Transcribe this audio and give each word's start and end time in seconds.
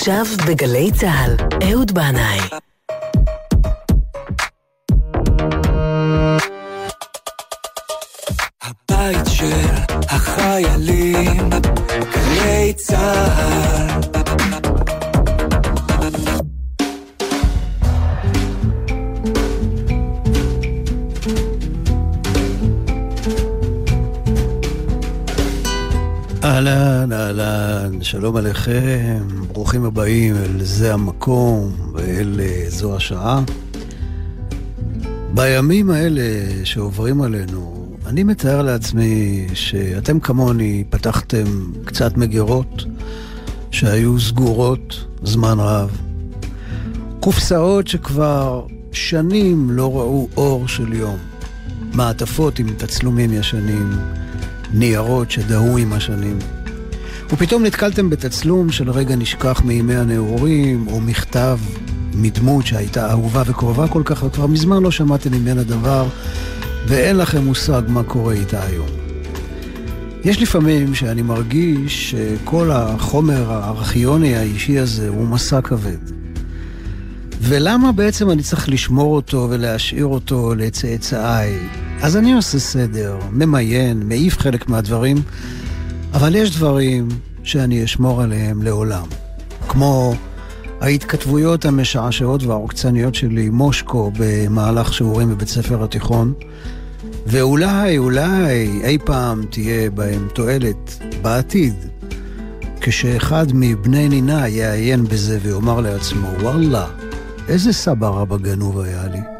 עכשיו 0.00 0.26
בגלי 0.48 0.90
צה"ל, 0.92 1.36
אהוד 1.70 1.92
בנאי. 1.92 2.38
הבית 8.62 9.26
של 9.26 9.66
החיילים, 10.08 11.50
גלי 12.12 12.72
צה"ל. 12.76 14.00
אהלן, 26.44 27.12
אהלן, 27.12 28.02
שלום 28.02 28.36
עליכם, 28.36 29.39
ברוכים 29.70 29.84
הבאים 29.84 30.36
אל 30.36 30.64
זה 30.64 30.94
המקום 30.94 31.72
ואל 31.94 32.40
אה, 32.40 32.64
זו 32.68 32.96
השעה. 32.96 33.42
בימים 35.34 35.90
האלה 35.90 36.22
שעוברים 36.64 37.22
עלינו, 37.22 37.96
אני 38.06 38.22
מתאר 38.22 38.62
לעצמי 38.62 39.46
שאתם 39.54 40.20
כמוני 40.20 40.84
פתחתם 40.90 41.44
קצת 41.84 42.16
מגירות 42.16 42.84
שהיו 43.70 44.20
סגורות 44.20 45.04
זמן 45.22 45.56
רב. 45.58 45.98
קופסאות 47.20 47.88
שכבר 47.88 48.66
שנים 48.92 49.70
לא 49.70 49.96
ראו 49.96 50.28
אור 50.36 50.68
של 50.68 50.92
יום. 50.92 51.18
מעטפות 51.94 52.58
עם 52.58 52.74
תצלומים 52.76 53.32
ישנים, 53.32 53.90
ניירות 54.74 55.30
שדהו 55.30 55.78
עם 55.78 55.92
השנים. 55.92 56.38
ופתאום 57.32 57.62
נתקלתם 57.62 58.10
בתצלום 58.10 58.72
של 58.72 58.90
רגע 58.90 59.16
נשכח 59.16 59.62
מימי 59.64 59.96
הנעורים, 59.96 60.86
או 60.88 61.00
מכתב 61.00 61.58
מדמות 62.14 62.66
שהייתה 62.66 63.10
אהובה 63.10 63.42
וקרובה 63.46 63.88
כל 63.88 64.02
כך, 64.04 64.22
וכבר 64.22 64.46
מזמן 64.46 64.82
לא 64.82 64.90
שמעתם 64.90 65.32
ממנה 65.32 65.62
דבר, 65.62 66.06
ואין 66.86 67.16
לכם 67.16 67.44
מושג 67.44 67.82
מה 67.88 68.02
קורה 68.02 68.34
איתה 68.34 68.62
היום. 68.62 68.86
יש 70.24 70.42
לפעמים 70.42 70.94
שאני 70.94 71.22
מרגיש 71.22 72.10
שכל 72.10 72.70
החומר 72.70 73.52
הארכיוני 73.52 74.36
האישי 74.36 74.78
הזה 74.78 75.08
הוא 75.08 75.26
מסע 75.28 75.60
כבד. 75.60 76.20
ולמה 77.40 77.92
בעצם 77.92 78.30
אני 78.30 78.42
צריך 78.42 78.68
לשמור 78.68 79.16
אותו 79.16 79.46
ולהשאיר 79.50 80.06
אותו 80.06 80.54
לצאצאיי? 80.54 81.58
אז 82.02 82.16
אני 82.16 82.32
עושה 82.32 82.58
סדר, 82.58 83.18
ממיין, 83.32 84.08
מעיף 84.08 84.38
חלק 84.38 84.68
מהדברים, 84.68 85.16
אבל 86.12 86.34
יש 86.34 86.56
דברים 86.56 87.08
שאני 87.44 87.84
אשמור 87.84 88.22
עליהם 88.22 88.62
לעולם. 88.62 89.06
כמו 89.68 90.14
ההתכתבויות 90.80 91.64
המשעשעות 91.64 92.42
והעוקצניות 92.42 93.14
שלי 93.14 93.46
עם 93.46 93.54
מושקו 93.54 94.12
במהלך 94.18 94.94
שיעורים 94.94 95.30
בבית 95.30 95.48
ספר 95.48 95.84
התיכון, 95.84 96.32
ואולי, 97.26 97.98
אולי 97.98 98.80
אי 98.84 98.98
פעם 99.04 99.44
תהיה 99.50 99.90
בהם 99.90 100.28
תועלת 100.34 100.98
בעתיד, 101.22 101.74
כשאחד 102.80 103.46
מבני 103.54 104.08
נינה 104.08 104.48
יעיין 104.48 105.04
בזה 105.04 105.38
ויאמר 105.42 105.80
לעצמו, 105.80 106.28
וואלה, 106.40 106.86
איזה 107.48 107.72
סבא 107.72 108.08
רבא 108.08 108.36
גנוב 108.36 108.80
היה 108.80 109.06
לי. 109.06 109.39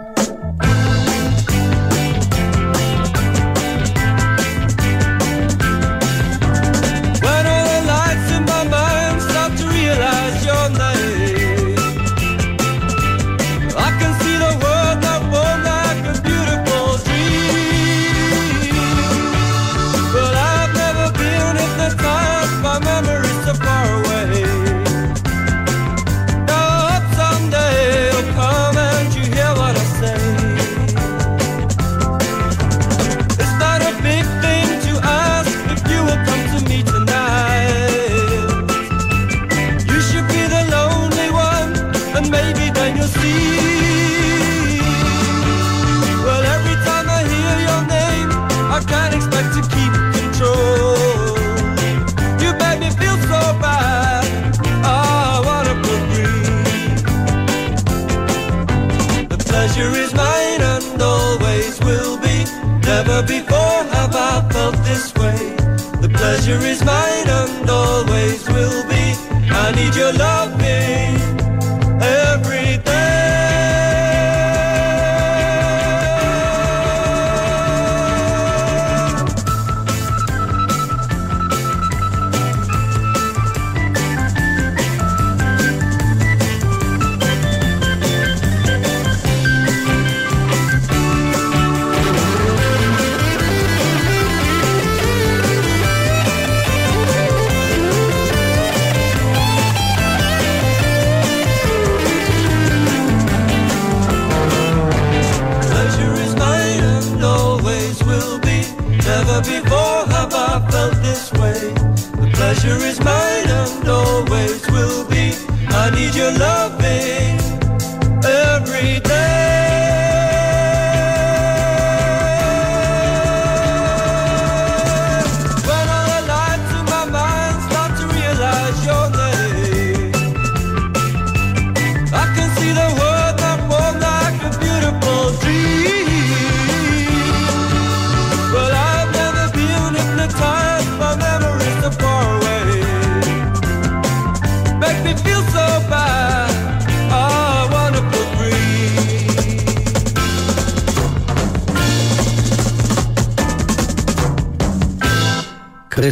pleasure 66.50 66.66
is 66.66 66.84
my 66.84 66.99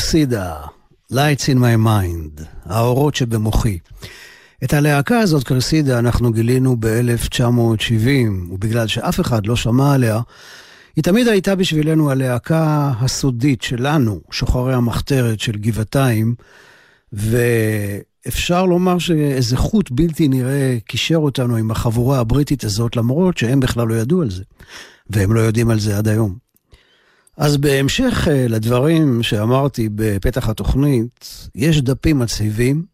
קרסידה, 0.09 0.55
Lights 1.13 1.45
in 1.55 1.59
my 1.59 1.87
mind, 1.87 2.43
האורות 2.65 3.15
שבמוחי. 3.15 3.79
את 4.65 4.73
הלהקה 4.73 5.19
הזאת, 5.19 5.45
קרסידה, 5.45 5.99
אנחנו 5.99 6.33
גילינו 6.33 6.77
ב-1970, 6.81 8.09
ובגלל 8.51 8.87
שאף 8.87 9.21
אחד 9.21 9.47
לא 9.47 9.57
שמע 9.57 9.95
עליה, 9.95 10.21
היא 10.97 11.05
תמיד 11.05 11.29
הייתה 11.29 11.55
בשבילנו 11.57 12.11
הלהקה 12.11 12.93
הסודית 13.01 13.63
שלנו, 13.63 14.21
שוחרי 14.31 14.75
המחתרת 14.75 15.41
של 15.41 15.57
גבעתיים, 15.57 16.35
ואפשר 17.13 18.67
לומר 18.67 18.99
שאיזה 18.99 19.57
חוט 19.57 19.91
בלתי 19.91 20.29
נראה 20.29 20.77
קישר 20.87 21.17
אותנו 21.17 21.57
עם 21.57 21.71
החבורה 21.71 22.19
הבריטית 22.19 22.65
הזאת, 22.65 22.97
למרות 22.97 23.39
שהם 23.39 23.61
בכלל 23.61 23.89
לא 23.89 23.95
ידעו 23.95 24.23
על 24.23 24.31
זה, 24.31 24.43
והם 25.11 25.33
לא 25.33 25.41
יודעים 25.41 25.71
על 25.71 25.81
זה 25.81 25.99
עד 25.99 26.09
היום. 26.09 26.48
אז 27.39 27.57
בהמשך 27.57 28.29
אה, 28.31 28.47
לדברים 28.49 29.23
שאמרתי 29.23 29.89
בפתח 29.95 30.49
התוכנית, 30.49 31.49
יש 31.55 31.83
דפים 31.83 32.19
מצהיבים 32.19 32.85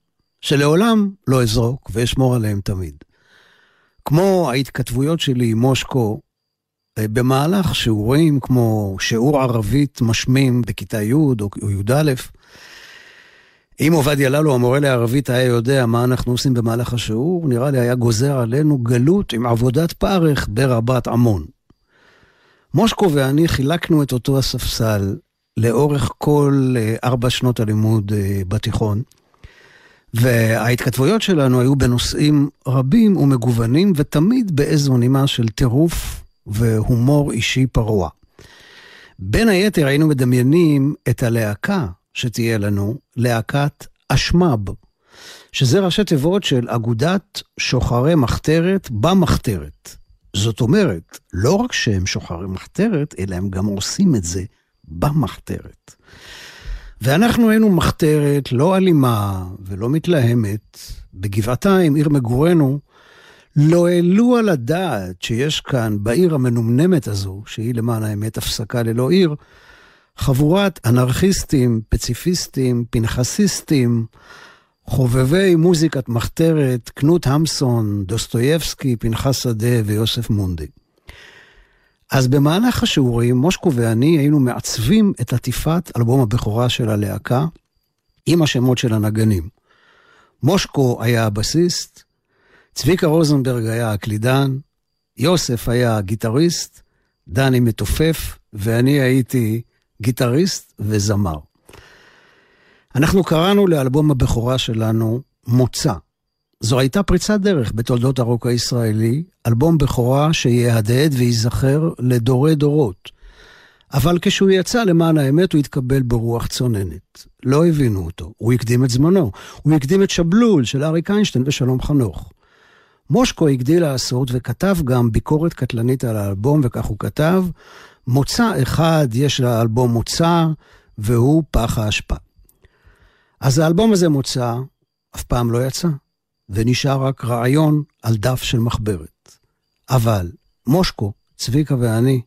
שלעולם 0.40 1.10
לא 1.26 1.42
אזרוק 1.42 1.90
ואשמור 1.92 2.34
עליהם 2.34 2.60
תמיד. 2.60 2.94
כמו 4.04 4.50
ההתכתבויות 4.50 5.20
שלי 5.20 5.50
עם 5.50 5.58
מושקו 5.58 6.20
אה, 6.98 7.08
במהלך 7.08 7.74
שיעורים 7.74 8.40
כמו 8.40 8.96
שיעור 9.00 9.40
ערבית 9.40 10.00
משמים 10.02 10.62
בכיתה 10.62 11.02
י' 11.02 11.12
או 11.12 11.70
י"א, 11.70 12.12
אם 13.80 13.92
עובדיה 13.92 14.28
ללו, 14.28 14.54
המורה 14.54 14.80
לערבית, 14.80 15.30
היה 15.30 15.44
יודע 15.44 15.86
מה 15.86 16.04
אנחנו 16.04 16.32
עושים 16.32 16.54
במהלך 16.54 16.92
השיעור, 16.92 17.48
נראה 17.48 17.70
לי 17.70 17.80
היה 17.80 17.94
גוזר 17.94 18.38
עלינו 18.38 18.78
גלות 18.78 19.32
עם 19.32 19.46
עבודת 19.46 19.92
פרך 19.92 20.48
ברבת 20.50 21.08
עמון. 21.08 21.53
מושקו 22.74 23.10
ואני 23.12 23.48
חילקנו 23.48 24.02
את 24.02 24.12
אותו 24.12 24.38
הספסל 24.38 25.16
לאורך 25.56 26.10
כל 26.18 26.74
אה, 26.76 26.96
ארבע 27.04 27.30
שנות 27.30 27.60
הלימוד 27.60 28.12
אה, 28.12 28.42
בתיכון, 28.48 29.02
וההתכתבויות 30.14 31.22
שלנו 31.22 31.60
היו 31.60 31.76
בנושאים 31.76 32.48
רבים 32.66 33.16
ומגוונים, 33.16 33.92
ותמיד 33.96 34.56
באיזו 34.56 34.96
נימה 34.96 35.26
של 35.26 35.48
טירוף 35.48 36.22
והומור 36.46 37.32
אישי 37.32 37.66
פרוע. 37.66 38.08
בין 39.18 39.48
היתר 39.48 39.86
היינו 39.86 40.06
מדמיינים 40.06 40.94
את 41.08 41.22
הלהקה 41.22 41.86
שתהיה 42.14 42.58
לנו, 42.58 42.94
להקת 43.16 43.86
אשמב, 44.08 44.60
שזה 45.52 45.80
ראשי 45.80 46.04
תיבות 46.04 46.44
של 46.44 46.68
אגודת 46.68 47.42
שוחרי 47.60 48.14
מחתרת 48.14 48.88
במחתרת. 48.90 50.03
זאת 50.34 50.60
אומרת, 50.60 51.18
לא 51.32 51.54
רק 51.54 51.72
שהם 51.72 52.06
שוחרי 52.06 52.46
מחתרת, 52.46 53.14
אלא 53.18 53.36
הם 53.36 53.48
גם 53.48 53.66
עושים 53.66 54.14
את 54.14 54.24
זה 54.24 54.44
במחתרת. 54.84 55.94
ואנחנו 57.00 57.50
היינו 57.50 57.70
מחתרת 57.70 58.52
לא 58.52 58.76
אלימה 58.76 59.44
ולא 59.60 59.90
מתלהמת. 59.90 60.78
בגבעתיים, 61.14 61.94
עיר 61.94 62.08
מגורנו, 62.08 62.78
לא 63.56 63.88
העלו 63.88 64.36
על 64.36 64.48
הדעת 64.48 65.22
שיש 65.22 65.60
כאן, 65.60 65.96
בעיר 66.00 66.34
המנומנמת 66.34 67.08
הזו, 67.08 67.42
שהיא 67.46 67.74
למען 67.74 68.02
האמת 68.02 68.38
הפסקה 68.38 68.82
ללא 68.82 69.10
עיר, 69.10 69.34
חבורת 70.16 70.80
אנרכיסטים, 70.86 71.80
פציפיסטים, 71.88 72.84
פנחסיסטים, 72.90 74.06
חובבי 74.86 75.54
מוזיקת 75.54 76.08
מחתרת, 76.08 76.88
קנות 76.94 77.26
המסון, 77.26 78.04
דוסטויבסקי, 78.04 78.96
פנחס 78.96 79.42
שדה 79.42 79.80
ויוסף 79.84 80.30
מונדי. 80.30 80.66
אז 82.10 82.28
במהלך 82.28 82.82
השיעורים, 82.82 83.36
מושקו 83.36 83.72
ואני 83.72 84.18
היינו 84.18 84.40
מעצבים 84.40 85.12
את 85.20 85.32
עטיפת 85.32 85.90
אלבום 85.96 86.20
הבכורה 86.20 86.68
של 86.68 86.88
הלהקה 86.88 87.46
עם 88.26 88.42
השמות 88.42 88.78
של 88.78 88.92
הנגנים. 88.94 89.48
מושקו 90.42 90.98
היה 91.00 91.26
הבסיסט, 91.26 92.02
צביקה 92.74 93.06
רוזנברג 93.06 93.66
היה 93.66 93.92
הקלידן, 93.92 94.58
יוסף 95.16 95.68
היה 95.68 95.96
הגיטריסט, 95.96 96.80
דני 97.28 97.60
מתופף, 97.60 98.38
ואני 98.52 99.00
הייתי 99.00 99.62
גיטריסט 100.02 100.72
וזמר. 100.78 101.53
אנחנו 102.94 103.24
קראנו 103.24 103.66
לאלבום 103.66 104.10
הבכורה 104.10 104.58
שלנו 104.58 105.20
מוצא. 105.46 105.92
זו 106.60 106.78
הייתה 106.78 107.02
פריצת 107.02 107.40
דרך 107.40 107.72
בתולדות 107.74 108.18
הרוק 108.18 108.46
הישראלי, 108.46 109.22
אלבום 109.46 109.78
בכורה 109.78 110.32
שיהדהד 110.32 111.14
וייזכר 111.18 111.90
לדורי 111.98 112.54
דורות. 112.54 113.10
אבל 113.94 114.18
כשהוא 114.22 114.50
יצא, 114.50 114.84
למען 114.84 115.18
האמת, 115.18 115.52
הוא 115.52 115.58
התקבל 115.58 116.02
ברוח 116.02 116.46
צוננת. 116.46 117.26
לא 117.44 117.66
הבינו 117.66 118.04
אותו, 118.04 118.32
הוא 118.36 118.52
הקדים 118.52 118.84
את 118.84 118.90
זמנו. 118.90 119.30
הוא 119.62 119.74
הקדים 119.74 120.02
את 120.02 120.10
שבלול 120.10 120.64
של 120.64 120.84
אריק 120.84 121.10
איינשטיין 121.10 121.44
ושלום 121.46 121.82
חנוך. 121.82 122.32
מושקו 123.10 123.48
הגדיל 123.48 123.82
לעשות 123.82 124.28
וכתב 124.32 124.76
גם 124.84 125.12
ביקורת 125.12 125.54
קטלנית 125.54 126.04
על 126.04 126.16
האלבום, 126.16 126.60
וכך 126.64 126.84
הוא 126.84 126.98
כתב, 126.98 127.44
מוצא 128.06 128.62
אחד 128.62 129.08
יש 129.12 129.40
לאלבום 129.40 129.92
מוצא, 129.92 130.46
והוא 130.98 131.42
פח 131.50 131.78
האשפה. 131.78 132.23
אז 133.44 133.58
האלבום 133.58 133.92
הזה 133.92 134.08
מוצא, 134.08 134.54
אף 135.16 135.22
פעם 135.22 135.50
לא 135.50 135.66
יצא, 135.66 135.88
ונשאר 136.48 137.02
רק 137.02 137.24
רעיון 137.24 137.82
על 138.02 138.16
דף 138.16 138.42
של 138.42 138.58
מחברת. 138.58 139.32
אבל 139.90 140.32
מושקו, 140.66 141.12
צביקה 141.36 141.74
ואני, 141.80 142.20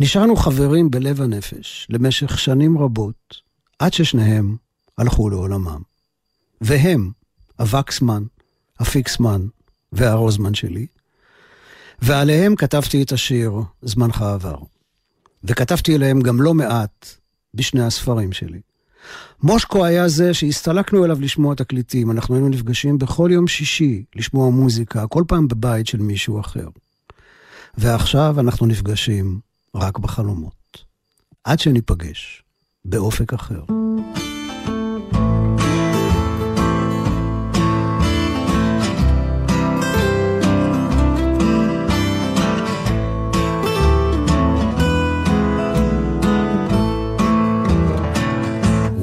נשארנו 0.00 0.36
חברים 0.36 0.90
בלב 0.90 1.20
הנפש 1.20 1.86
למשך 1.90 2.38
שנים 2.38 2.78
רבות, 2.78 3.34
עד 3.78 3.92
ששניהם 3.92 4.56
הלכו 4.98 5.30
לעולמם. 5.30 5.82
והם, 6.60 7.10
הווקסמן, 7.58 8.22
הפיקסמן 8.78 9.46
והרוזמן 9.92 10.54
שלי, 10.54 10.86
ועליהם 11.98 12.56
כתבתי 12.56 13.02
את 13.02 13.12
השיר 13.12 13.52
"זמנך 13.82 14.22
עבר". 14.22 14.58
וכתבתי 15.44 15.96
אליהם 15.96 16.20
גם 16.20 16.42
לא 16.42 16.54
מעט 16.54 17.06
בשני 17.54 17.82
הספרים 17.82 18.32
שלי. 18.32 18.60
מושקו 19.42 19.84
היה 19.84 20.08
זה 20.08 20.34
שהסתלקנו 20.34 21.04
אליו 21.04 21.20
לשמוע 21.20 21.54
תקליטים, 21.54 22.10
אנחנו 22.10 22.34
היינו 22.34 22.48
נפגשים 22.48 22.98
בכל 22.98 23.30
יום 23.32 23.46
שישי 23.48 24.04
לשמוע 24.16 24.50
מוזיקה, 24.50 25.06
כל 25.06 25.24
פעם 25.28 25.48
בבית 25.48 25.86
של 25.86 25.98
מישהו 25.98 26.40
אחר. 26.40 26.68
ועכשיו 27.78 28.40
אנחנו 28.40 28.66
נפגשים 28.66 29.40
רק 29.74 29.98
בחלומות. 29.98 30.84
עד 31.44 31.58
שניפגש 31.58 32.42
באופק 32.84 33.32
אחר. 33.32 33.62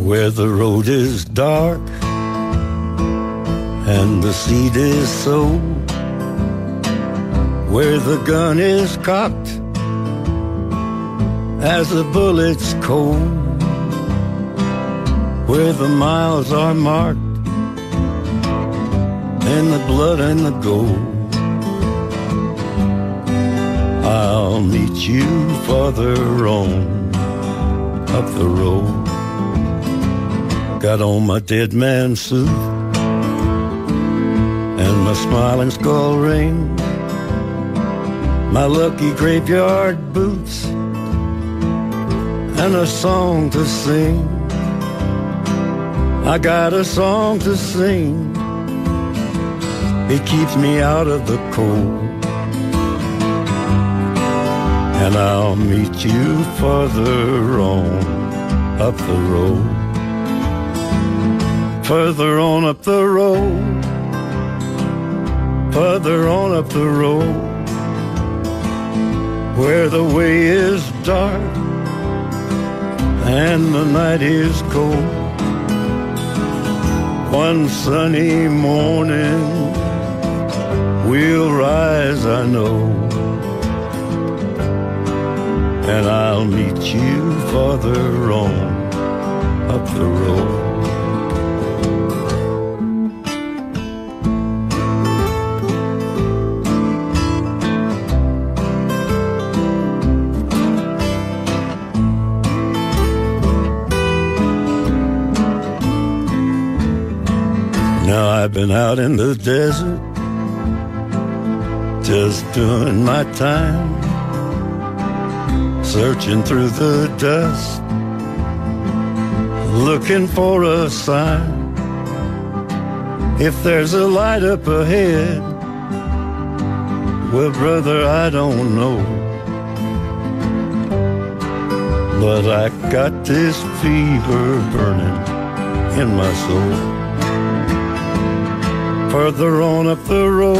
Where 0.04 0.30
the 0.30 0.50
road 0.50 0.90
is 0.90 1.24
dark 1.24 1.80
and 3.88 4.22
the 4.22 4.34
seed 4.34 4.76
is 4.76 5.08
sown, 5.08 5.62
where 7.72 7.98
the 8.00 8.18
gun 8.26 8.60
is 8.60 8.98
cocked 8.98 9.48
as 11.64 11.90
the 11.90 12.04
bullets 12.12 12.74
cold, 12.82 13.22
where 15.48 15.72
the 15.72 15.88
miles 15.88 16.52
are 16.52 16.74
marked 16.74 17.20
in 19.56 19.72
the 19.72 19.84
blood 19.88 20.20
and 20.20 20.42
the 20.42 20.52
gold. 20.60 21.00
I'll 24.06 24.62
meet 24.62 25.08
you 25.08 25.24
farther 25.66 26.46
on 26.46 27.14
up 28.10 28.26
the 28.36 28.48
road. 28.48 29.03
Got 30.84 31.00
on 31.00 31.24
my 31.26 31.40
dead 31.40 31.72
man 31.72 32.18
suit 32.18 32.50
and 34.84 34.98
my 35.06 35.14
smiling 35.14 35.72
skull 35.72 36.18
ring, 36.18 36.76
my 38.52 38.66
lucky 38.66 39.14
graveyard 39.14 40.12
boots, 40.12 40.66
and 40.66 42.76
a 42.76 42.86
song 42.86 43.50
to 43.52 43.66
sing. 43.66 44.28
I 46.28 46.38
got 46.38 46.74
a 46.74 46.84
song 46.84 47.40
to 47.40 47.56
sing. 47.56 48.36
It 50.12 50.26
keeps 50.26 50.58
me 50.58 50.82
out 50.82 51.08
of 51.08 51.26
the 51.28 51.38
cold. 51.54 52.26
And 55.02 55.16
I'll 55.16 55.56
meet 55.56 56.04
you 56.04 56.44
farther 56.60 57.62
on 57.62 58.82
up 58.82 58.98
the 58.98 59.18
road 59.32 59.83
further 61.84 62.40
on 62.40 62.64
up 62.64 62.82
the 62.84 63.06
road, 63.06 63.84
further 65.74 66.30
on 66.30 66.54
up 66.54 66.70
the 66.70 66.88
road, 66.88 67.68
where 69.58 69.90
the 69.90 70.04
way 70.04 70.44
is 70.44 70.82
dark 71.04 71.42
and 73.26 73.74
the 73.76 73.84
night 73.84 74.22
is 74.22 74.62
cold. 74.72 74.96
One 77.34 77.68
sunny 77.68 78.48
morning 78.48 79.74
we'll 81.10 81.52
rise, 81.52 82.26
I 82.26 82.46
know, 82.46 82.88
and 85.94 86.06
I'll 86.06 86.46
meet 86.46 86.82
you 86.96 87.40
farther 87.52 88.32
on 88.32 88.56
up 89.70 89.86
the 89.96 90.06
road. 90.06 90.63
Been 108.54 108.70
out 108.70 109.00
in 109.00 109.16
the 109.16 109.34
desert, 109.34 110.00
just 112.04 112.46
doing 112.54 113.04
my 113.04 113.24
time, 113.34 114.04
searching 115.84 116.44
through 116.44 116.70
the 116.70 117.08
dust, 117.18 117.82
looking 119.74 120.28
for 120.28 120.64
a 120.66 120.88
sign. 120.88 121.74
If 123.42 123.64
there's 123.64 123.96
a 123.96 124.06
light 124.06 124.44
up 124.44 124.68
ahead, 124.68 125.42
well, 127.34 127.52
brother, 127.52 128.06
I 128.06 128.30
don't 128.30 128.76
know. 128.76 128.98
But 132.22 132.46
I 132.48 132.70
got 132.92 133.26
this 133.26 133.60
fever 133.82 134.62
burning 134.72 136.00
in 136.00 136.16
my 136.16 136.32
soul. 136.46 136.93
Further 139.14 139.62
on 139.62 139.86
up 139.86 140.04
the 140.06 140.28
road, 140.28 140.58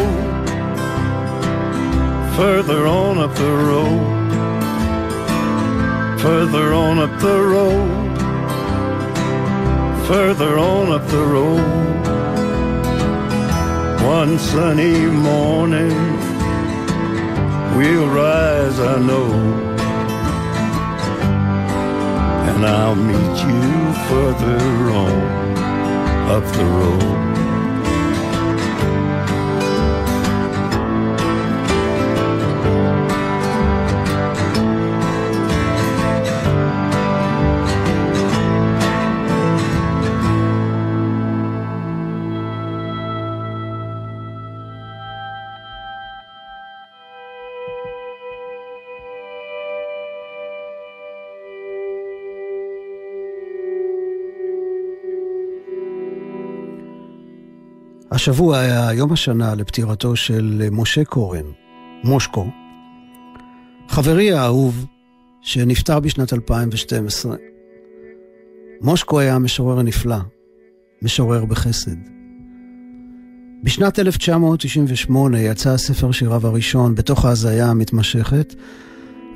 further 2.36 2.86
on 2.86 3.18
up 3.18 3.34
the 3.34 3.52
road, 3.52 4.30
further 6.22 6.72
on 6.72 7.00
up 7.00 7.20
the 7.20 7.42
road, 7.42 7.90
further 10.08 10.60
on 10.60 10.92
up 10.92 11.08
the 11.08 11.26
road. 11.26 11.66
One 14.06 14.38
sunny 14.38 15.08
morning, 15.08 15.98
we'll 17.76 18.08
rise, 18.08 18.80
I 18.80 19.00
know. 19.00 19.34
And 22.50 22.64
I'll 22.64 22.94
meet 22.94 23.36
you 23.50 23.94
further 24.10 24.92
on 24.92 25.16
up 26.30 26.46
the 26.54 26.66
road. 26.66 27.43
השבוע 58.24 58.60
היה 58.60 58.94
יום 58.94 59.14
השנה 59.14 59.56
לפטירתו 59.56 60.16
של 60.16 60.68
משה 60.72 61.06
קורן, 61.06 61.46
מושקו, 62.04 62.48
חברי 63.90 64.32
האהוב, 64.32 64.86
שנפטר 65.42 66.00
בשנת 66.00 66.34
2012. 66.34 67.36
מושקו 68.82 69.20
היה 69.20 69.40
משורר 69.40 69.82
נפלא, 69.82 70.18
משורר 71.02 71.46
בחסד. 71.46 71.96
בשנת 73.64 74.00
1998 74.00 75.40
יצא 75.40 75.70
הספר 75.70 76.12
שיריו 76.12 76.48
הראשון, 76.48 76.96
בתוך 76.96 77.26
ההזיה 77.26 77.70
המתמשכת, 77.70 78.56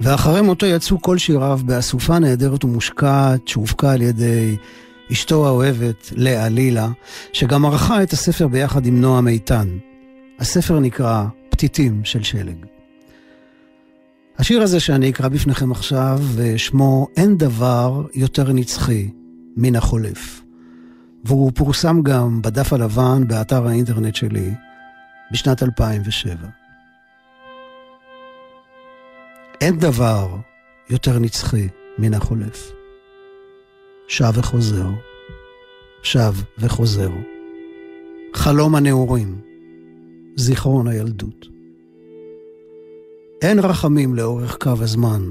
ואחרי 0.02 0.42
מותו 0.42 0.66
יצאו 0.66 1.02
כל 1.02 1.18
שיריו 1.18 1.60
באסופה 1.66 2.20
נהדרת 2.20 2.64
ומושקעת, 2.64 3.48
שהופקה 3.48 3.92
על 3.92 4.02
ידי 4.02 4.58
אשתו 5.12 5.48
האוהבת, 5.48 6.12
לאה 6.16 6.50
לילה, 6.50 6.90
שגם 7.34 7.66
ערכה 7.66 8.04
את 8.04 8.14
הספר 8.14 8.48
ביחד 8.48 8.86
עם 8.86 9.02
נועם 9.02 9.28
איתן. 9.28 9.68
הספר 10.40 10.80
נקרא 10.80 11.26
פתיתים 11.50 12.02
של 12.06 12.24
שלג. 12.24 12.66
השיר 14.38 14.62
הזה 14.62 14.80
שאני 14.80 15.10
אקרא 15.10 15.28
בפניכם 15.28 15.72
עכשיו, 15.72 16.20
שמו 16.58 17.08
"אין 17.18 17.38
דבר 17.38 18.06
יותר 18.14 18.54
נצחי 18.54 19.10
מן 19.58 19.76
החולף". 19.76 20.42
והוא 21.26 21.52
פורסם 21.56 22.02
גם 22.02 22.42
בדף 22.42 22.74
הלבן 22.74 23.28
באתר 23.28 23.68
האינטרנט 23.68 24.16
שלי 24.16 24.52
בשנת 25.32 25.64
2007. 25.64 26.48
אין 29.62 29.78
דבר 29.78 30.36
יותר 30.90 31.20
נצחי 31.20 31.68
מן 31.98 32.14
החולף. 32.14 32.77
שב 34.08 34.32
וחוזר, 34.34 34.88
שב 36.04 36.34
וחוזר. 36.58 37.10
חלום 38.34 38.76
הנעורים, 38.76 39.42
זיכרון 40.36 40.88
הילדות. 40.88 41.48
אין 43.42 43.60
רחמים 43.60 44.16
לאורך 44.16 44.58
קו 44.58 44.74
הזמן, 44.82 45.22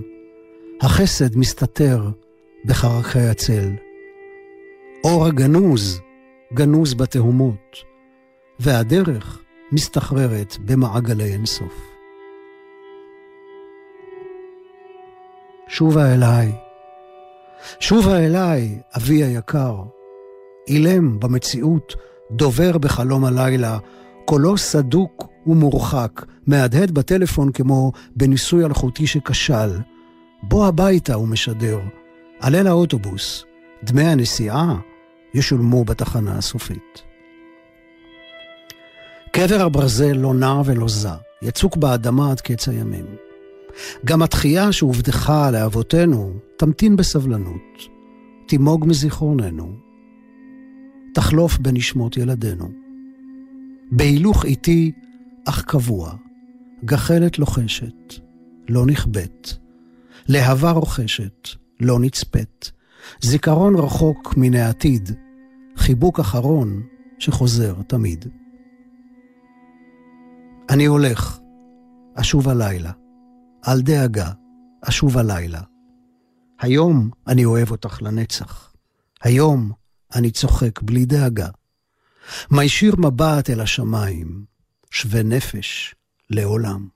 החסד 0.81 1.37
מסתתר 1.37 2.03
בחרקי 2.65 3.19
הצל. 3.19 3.71
אור 5.05 5.27
הגנוז, 5.27 6.01
גנוז 6.55 6.95
בתהומות, 6.95 7.77
והדרך 8.61 9.43
מסתחררת 9.73 10.57
במעגלי 10.65 11.33
אינסוף. 11.33 11.91
שובה 15.69 16.15
אליי, 16.15 16.66
שובה 17.81 18.19
אליי, 18.19 18.79
אבי 18.97 19.25
היקר. 19.25 19.77
אילם 20.69 21.21
במציאות, 21.21 21.95
דובר 22.31 22.79
בחלום 22.79 23.25
הלילה, 23.25 23.79
קולו 24.25 24.59
סדוק 24.59 25.29
ומורחק, 25.47 26.25
מהדהד 26.47 26.91
בטלפון 26.91 27.53
כמו 27.53 27.93
בניסוי 28.17 28.65
אלחוטי 28.65 29.07
שכשל. 29.07 29.79
בוא 30.43 30.67
הביתה, 30.67 31.15
הוא 31.15 31.29
משדר. 31.29 31.81
עלה 32.41 32.63
לאוטובוס. 32.63 33.45
דמי 33.85 34.05
הנסיעה 34.05 34.77
ישולמו 35.35 35.85
בתחנה 35.85 36.39
הסופית. 36.39 37.03
קבר 39.33 39.63
הברזל 39.63 40.13
לא 40.13 40.35
נע 40.35 40.61
ולא 40.65 40.89
זע, 40.89 41.15
יצוק 41.43 41.77
באדמה 41.77 42.31
עד 42.31 42.41
קץ 42.41 42.69
הימים. 42.69 43.26
גם 44.05 44.23
התחייה 44.23 44.73
שהובטחה 44.73 45.51
לאבותינו 45.51 46.33
תמתין 46.57 46.97
בסבלנות, 46.97 47.89
תימוג 48.49 48.85
מזיכרוננו, 48.89 49.73
תחלוף 51.15 51.59
בנשמות 51.59 52.17
ילדינו. 52.17 52.69
בהילוך 53.91 54.45
איטי 54.45 54.93
אך 55.49 55.65
קבוע, 55.65 56.13
גחלת 56.85 57.39
לוחשת, 57.39 58.15
לא 58.69 58.87
נכבית, 58.87 59.59
להבה 60.29 60.71
רוכשת, 60.71 61.49
לא 61.81 61.99
נצפית, 62.01 62.73
זיכרון 63.21 63.75
רחוק 63.75 64.35
מן 64.37 64.55
העתיד, 64.55 65.11
חיבוק 65.77 66.21
אחרון 66.21 66.83
שחוזר 67.19 67.75
תמיד. 67.87 68.25
אני 70.71 70.85
הולך, 70.85 71.39
אשוב 72.15 72.49
הלילה. 72.49 72.93
אל 73.69 73.81
דאגה, 73.81 74.31
אשוב 74.83 75.19
הלילה. 75.19 75.61
היום 76.61 77.11
אני 77.27 77.45
אוהב 77.45 77.71
אותך 77.71 78.03
לנצח. 78.03 78.73
היום 79.23 79.73
אני 80.15 80.31
צוחק 80.31 80.83
בלי 80.83 81.05
דאגה. 81.05 81.49
מישיר 82.51 82.95
מבט 82.99 83.51
אל 83.51 83.61
השמיים, 83.61 84.45
שווה 84.91 85.23
נפש 85.23 85.95
לעולם. 86.31 86.89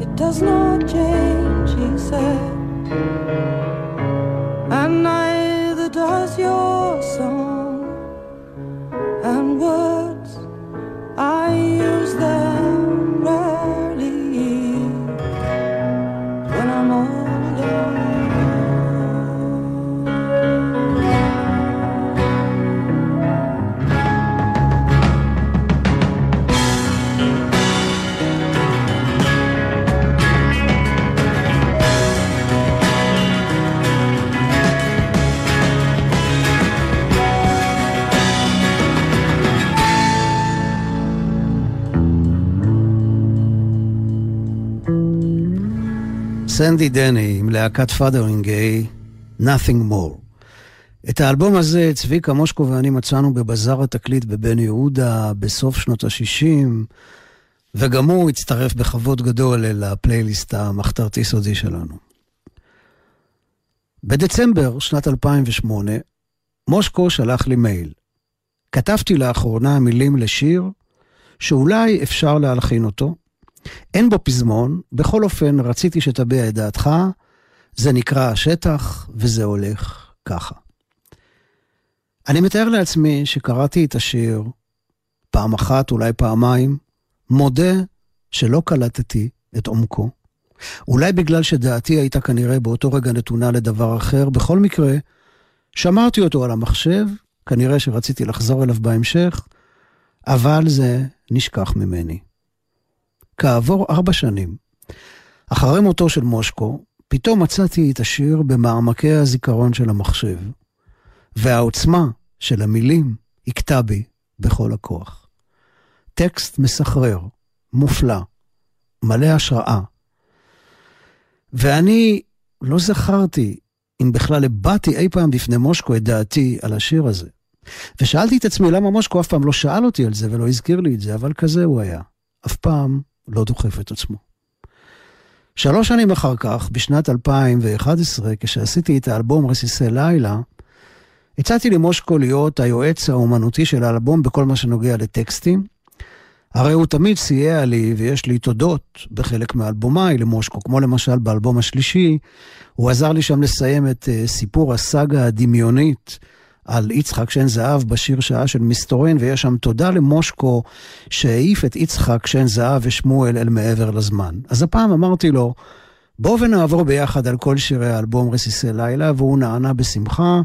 It 0.00 0.14
does 0.14 0.42
not 0.42 0.80
change, 0.86 1.70
he 1.70 1.98
said. 1.98 2.50
And 4.70 5.02
neither 5.02 5.88
does 5.88 6.38
your 6.38 6.69
סנדי 46.62 46.88
דני 46.88 47.36
עם 47.38 47.48
להקת 47.48 47.90
פאדרינגיי, 47.90 48.86
Nothing 49.40 49.90
More. 49.90 50.18
את 51.10 51.20
האלבום 51.20 51.56
הזה 51.56 51.92
צביקה 51.94 52.32
מושקו 52.32 52.66
ואני 52.70 52.90
מצאנו 52.90 53.34
בבזאר 53.34 53.82
התקליט 53.82 54.24
בבן 54.24 54.58
יהודה 54.58 55.32
בסוף 55.38 55.76
שנות 55.76 56.04
ה-60, 56.04 56.68
וגם 57.74 58.10
הוא 58.10 58.30
הצטרף 58.30 58.74
בכבוד 58.74 59.22
גדול 59.22 59.64
אל 59.64 59.82
הפלייליסט 59.82 60.54
המחתרתי 60.54 61.24
סודי 61.24 61.54
שלנו. 61.54 61.96
בדצמבר 64.04 64.78
שנת 64.78 65.08
2008, 65.08 65.92
מושקו 66.68 67.10
שלח 67.10 67.46
לי 67.46 67.56
מייל. 67.56 67.92
כתבתי 68.72 69.14
לאחרונה 69.14 69.78
מילים 69.78 70.16
לשיר 70.16 70.64
שאולי 71.38 72.02
אפשר 72.02 72.38
להלחין 72.38 72.84
אותו, 72.84 73.14
אין 73.94 74.10
בו 74.10 74.18
פזמון, 74.24 74.80
בכל 74.92 75.24
אופן 75.24 75.60
רציתי 75.60 76.00
שתביע 76.00 76.48
את 76.48 76.54
דעתך, 76.54 76.90
זה 77.76 77.92
נקרא 77.92 78.30
השטח 78.30 79.10
וזה 79.14 79.44
הולך 79.44 80.10
ככה. 80.24 80.54
אני 82.28 82.40
מתאר 82.40 82.68
לעצמי 82.68 83.26
שקראתי 83.26 83.84
את 83.84 83.94
השיר 83.94 84.42
פעם 85.30 85.54
אחת, 85.54 85.90
אולי 85.90 86.12
פעמיים, 86.12 86.78
מודה 87.30 87.72
שלא 88.30 88.62
קלטתי 88.64 89.28
את 89.58 89.66
עומקו. 89.66 90.10
אולי 90.88 91.12
בגלל 91.12 91.42
שדעתי 91.42 91.94
הייתה 91.94 92.20
כנראה 92.20 92.60
באותו 92.60 92.92
רגע 92.92 93.12
נתונה 93.12 93.50
לדבר 93.50 93.96
אחר, 93.96 94.30
בכל 94.30 94.58
מקרה, 94.58 94.92
שמרתי 95.76 96.20
אותו 96.20 96.44
על 96.44 96.50
המחשב, 96.50 97.06
כנראה 97.46 97.78
שרציתי 97.78 98.24
לחזור 98.24 98.64
אליו 98.64 98.74
בהמשך, 98.80 99.46
אבל 100.26 100.68
זה 100.68 101.02
נשכח 101.30 101.76
ממני. 101.76 102.18
כעבור 103.40 103.86
ארבע 103.90 104.12
שנים, 104.12 104.56
אחרי 105.50 105.80
מותו 105.80 106.08
של 106.08 106.20
מושקו, 106.20 106.84
פתאום 107.08 107.42
מצאתי 107.42 107.90
את 107.90 108.00
השיר 108.00 108.42
במעמקי 108.42 109.12
הזיכרון 109.12 109.72
של 109.72 109.90
המחשב, 109.90 110.38
והעוצמה 111.36 112.06
של 112.40 112.62
המילים 112.62 113.16
הכתה 113.48 113.82
בי 113.82 114.02
בכל 114.38 114.72
הכוח. 114.72 115.28
טקסט 116.14 116.58
מסחרר, 116.58 117.20
מופלא, 117.72 118.20
מלא 119.02 119.26
השראה. 119.26 119.80
ואני 121.52 122.20
לא 122.62 122.78
זכרתי 122.78 123.56
אם 124.02 124.12
בכלל 124.12 124.44
הבעתי 124.44 124.96
אי 124.96 125.08
פעם 125.08 125.30
בפני 125.30 125.56
מושקו 125.56 125.96
את 125.96 126.02
דעתי 126.02 126.58
על 126.62 126.72
השיר 126.72 127.06
הזה. 127.06 127.28
ושאלתי 128.00 128.36
את 128.36 128.44
עצמי 128.44 128.70
למה 128.70 128.90
מושקו 128.90 129.20
אף 129.20 129.28
פעם 129.28 129.44
לא 129.44 129.52
שאל 129.52 129.84
אותי 129.84 130.06
על 130.06 130.14
זה 130.14 130.28
ולא 130.30 130.48
הזכיר 130.48 130.80
לי 130.80 130.94
את 130.94 131.00
זה, 131.00 131.14
אבל 131.14 131.32
כזה 131.32 131.64
הוא 131.64 131.80
היה. 131.80 132.02
אף 132.46 132.56
פעם 132.56 133.09
לא 133.30 133.44
דוחף 133.44 133.80
את 133.80 133.90
עצמו. 133.90 134.16
שלוש 135.56 135.88
שנים 135.88 136.10
אחר 136.10 136.36
כך, 136.36 136.68
בשנת 136.72 137.08
2011, 137.08 138.36
כשעשיתי 138.40 138.98
את 138.98 139.08
האלבום 139.08 139.46
רסיסי 139.46 139.90
לילה, 139.90 140.38
הצעתי 141.38 141.70
למושקו 141.70 142.18
להיות 142.18 142.60
היועץ 142.60 143.10
האומנותי 143.10 143.64
של 143.64 143.84
האלבום 143.84 144.22
בכל 144.22 144.44
מה 144.44 144.56
שנוגע 144.56 144.96
לטקסטים. 144.96 145.64
הרי 146.54 146.72
הוא 146.72 146.86
תמיד 146.86 147.16
סייע 147.16 147.64
לי, 147.64 147.94
ויש 147.96 148.26
לי 148.26 148.38
תודות 148.38 148.98
בחלק 149.10 149.54
מאלבומיי 149.54 150.18
למושקו, 150.18 150.60
כמו 150.60 150.80
למשל 150.80 151.18
באלבום 151.18 151.58
השלישי, 151.58 152.18
הוא 152.74 152.90
עזר 152.90 153.12
לי 153.12 153.22
שם 153.22 153.42
לסיים 153.42 153.86
את 153.90 154.08
uh, 154.08 154.28
סיפור 154.28 154.74
הסאגה 154.74 155.26
הדמיונית 155.26 156.18
על 156.70 156.90
יצחק 156.90 157.30
שן 157.30 157.46
זהב 157.48 157.82
בשיר 157.82 158.20
שעה 158.20 158.46
של 158.46 158.58
מסתורין, 158.58 159.16
ויש 159.20 159.42
שם 159.42 159.56
תודה 159.56 159.90
למושקו 159.90 160.62
שהעיף 161.10 161.64
את 161.64 161.76
יצחק 161.76 162.26
שן 162.26 162.46
זהב 162.46 162.82
ושמואל 162.84 163.38
אל 163.38 163.48
מעבר 163.48 163.90
לזמן. 163.90 164.34
אז 164.48 164.62
הפעם 164.62 164.92
אמרתי 164.92 165.30
לו, 165.30 165.54
בוא 166.18 166.38
ונעבור 166.40 166.84
ביחד 166.84 167.26
על 167.26 167.36
כל 167.36 167.56
שירי 167.56 167.92
האלבום 167.92 168.30
רסיסי 168.30 168.72
לילה, 168.72 169.12
והוא 169.16 169.38
נענה 169.38 169.72
בשמחה, 169.72 170.40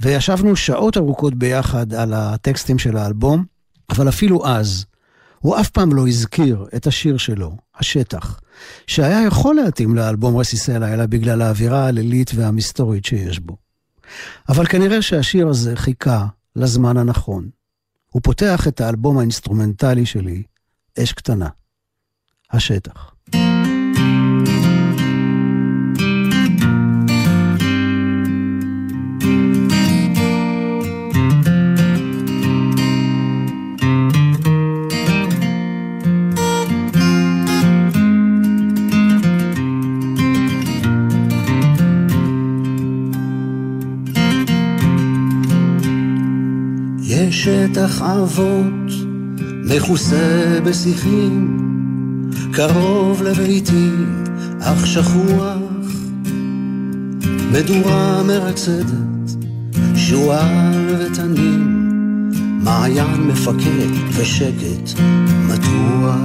וישבנו 0.00 0.56
שעות 0.56 0.96
ארוכות 0.96 1.34
ביחד 1.34 1.94
על 1.94 2.12
הטקסטים 2.14 2.78
של 2.78 2.96
האלבום, 2.96 3.44
אבל 3.90 4.08
אפילו 4.08 4.46
אז, 4.46 4.84
הוא 5.38 5.60
אף 5.60 5.70
פעם 5.70 5.92
לא 5.92 6.08
הזכיר 6.08 6.66
את 6.76 6.86
השיר 6.86 7.16
שלו, 7.16 7.56
השטח, 7.78 8.40
שהיה 8.86 9.22
יכול 9.26 9.54
להתאים 9.54 9.94
לאלבום 9.94 10.36
רסיסי 10.36 10.78
לילה 10.78 11.06
בגלל 11.06 11.42
האווירה 11.42 11.86
הלילית 11.86 12.30
והמסתורית 12.34 13.04
שיש 13.04 13.38
בו. 13.40 13.65
אבל 14.48 14.66
כנראה 14.66 15.02
שהשיר 15.02 15.48
הזה 15.48 15.76
חיכה 15.76 16.26
לזמן 16.56 16.96
הנכון. 16.96 17.48
הוא 18.10 18.22
פותח 18.22 18.68
את 18.68 18.80
האלבום 18.80 19.18
האינסטרומנטלי 19.18 20.06
שלי, 20.06 20.42
אש 20.98 21.12
קטנה. 21.12 21.48
השטח. 22.52 23.12
שטח 47.46 48.02
אבות 48.02 48.92
מכוסה 49.64 50.58
בשיחים, 50.64 51.58
קרוב 52.52 53.22
לביתי, 53.22 53.90
אך 54.60 54.86
שכוח, 54.86 55.58
מדורה 57.52 58.22
מרצדת, 58.22 59.30
שועל 59.96 60.94
ותנים, 60.98 61.90
מעיין 62.64 63.20
מפקד 63.20 63.90
ושקט 64.12 65.00
מתוח. 65.48 66.16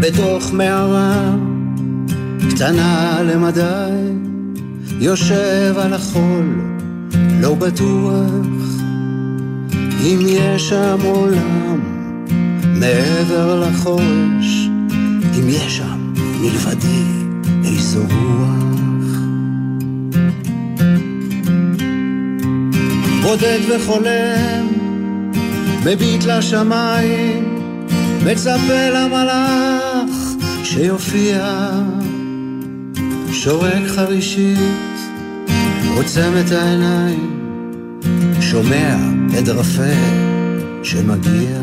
בתוך 0.00 0.52
מערה 0.52 1.36
קטנה 2.50 3.22
למדי, 3.22 4.19
יושב 5.02 5.74
על 5.78 5.92
החול, 5.92 6.60
לא 7.40 7.54
בטוח 7.54 8.80
אם 10.02 10.18
יש 10.26 10.68
שם 10.68 10.98
עולם 11.04 11.80
מעבר 12.64 13.60
לחורש, 13.60 14.68
אם 15.38 15.48
יש 15.48 15.76
שם 15.76 16.12
מלבדי 16.40 17.04
איזו 17.64 18.00
רוח. 18.00 19.18
בודד 23.22 23.58
וחולם, 23.68 24.66
מביט 25.84 26.24
לשמיים, 26.24 27.58
מצפה 28.26 28.90
למלאך 28.94 30.32
שיופיע, 30.64 31.70
שורק 33.32 33.86
חרישית. 33.86 34.89
עוצם 35.88 36.32
את 36.40 36.52
העיניים, 36.52 37.40
שומע 38.40 38.96
עד 39.38 39.48
רפה 39.48 39.92
שמגיע. 40.82 41.59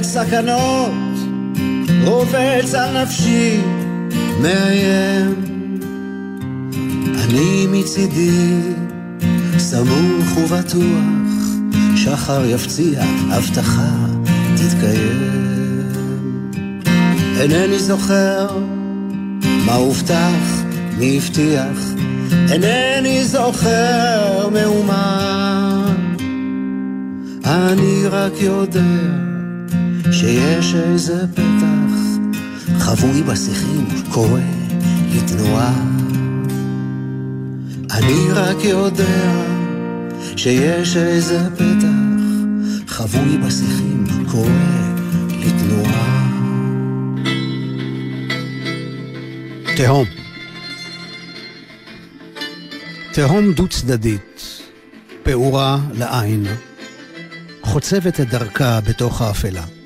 שורט 0.00 0.26
סכנות, 0.26 0.92
רובץ 2.04 2.74
על 2.74 3.02
נפשי, 3.02 3.60
מאיים. 4.40 5.34
אני 7.24 7.66
מצידי, 7.68 8.60
סמוך 9.58 10.36
ובטוח, 10.36 11.44
שחר 11.96 12.44
יפציע, 12.44 13.02
הבטחה 13.30 13.90
תתקיים. 14.56 15.88
אינני 17.40 17.78
זוכר 17.78 18.58
מה 19.66 19.74
הובטח, 19.74 20.62
מי 20.98 21.16
הבטיח, 21.16 21.94
אינני 22.50 23.24
זוכר 23.24 24.48
מאומה. 24.52 25.86
אני 27.44 28.06
רק 28.06 28.32
יודע 28.40 29.29
שיש 30.12 30.74
איזה 30.74 31.26
פתח 31.34 32.00
חבוי 32.78 33.22
בשיחים, 33.22 33.86
קורא 34.10 34.40
לתנועה. 35.14 35.74
אני 37.90 38.30
רק 38.32 38.64
יודע 38.64 39.44
שיש 40.36 40.96
איזה 40.96 41.48
פתח 41.54 42.10
חבוי 42.86 43.38
בשיחים, 43.38 44.04
קורא 44.30 44.50
לתנועה. 45.30 46.30
תהום. 49.76 50.06
תהום 53.12 53.52
דו-צדדית, 53.52 54.42
פעורה 55.22 55.78
לעין, 55.92 56.46
חוצבת 57.62 58.20
את 58.20 58.28
דרכה 58.28 58.80
בתוך 58.80 59.22
האפלה. 59.22 59.79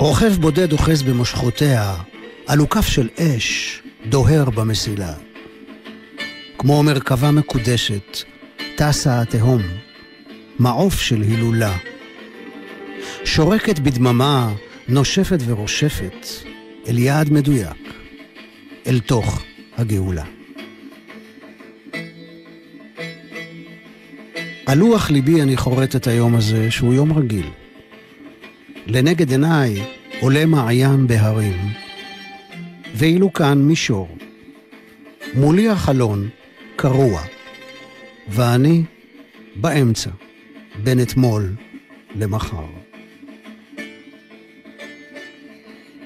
רוכב 0.00 0.32
בודד 0.40 0.72
אוחז 0.72 1.02
במושכותיה, 1.02 1.94
עלוקף 2.46 2.86
של 2.86 3.08
אש 3.18 3.82
דוהר 4.08 4.50
במסילה. 4.50 5.12
כמו 6.58 6.82
מרכבה 6.82 7.30
מקודשת, 7.30 8.18
טסה 8.76 9.20
התהום, 9.20 9.62
מעוף 10.58 11.00
של 11.00 11.22
הילולה. 11.22 11.76
שורקת 13.24 13.78
בדממה, 13.78 14.52
נושפת 14.88 15.38
ורושפת, 15.46 16.26
אל 16.88 16.98
יעד 16.98 17.30
מדויק, 17.32 17.94
אל 18.86 19.00
תוך 19.00 19.42
הגאולה. 19.76 20.24
על 24.66 24.78
לוח 24.78 25.10
ליבי 25.10 25.42
אני 25.42 25.56
חורט 25.56 25.96
את 25.96 26.06
היום 26.06 26.36
הזה, 26.36 26.70
שהוא 26.70 26.94
יום 26.94 27.18
רגיל. 27.18 27.46
לנגד 28.92 29.30
עיניי 29.30 29.82
עולה 30.20 30.46
מעיין 30.46 31.06
בהרים, 31.06 31.58
ואילו 32.94 33.32
כאן 33.32 33.58
מישור. 33.58 34.08
מולי 35.34 35.68
החלון 35.68 36.28
קרוע, 36.76 37.22
ואני 38.28 38.82
באמצע, 39.56 40.10
בין 40.82 41.02
אתמול 41.02 41.54
למחר. 42.16 42.66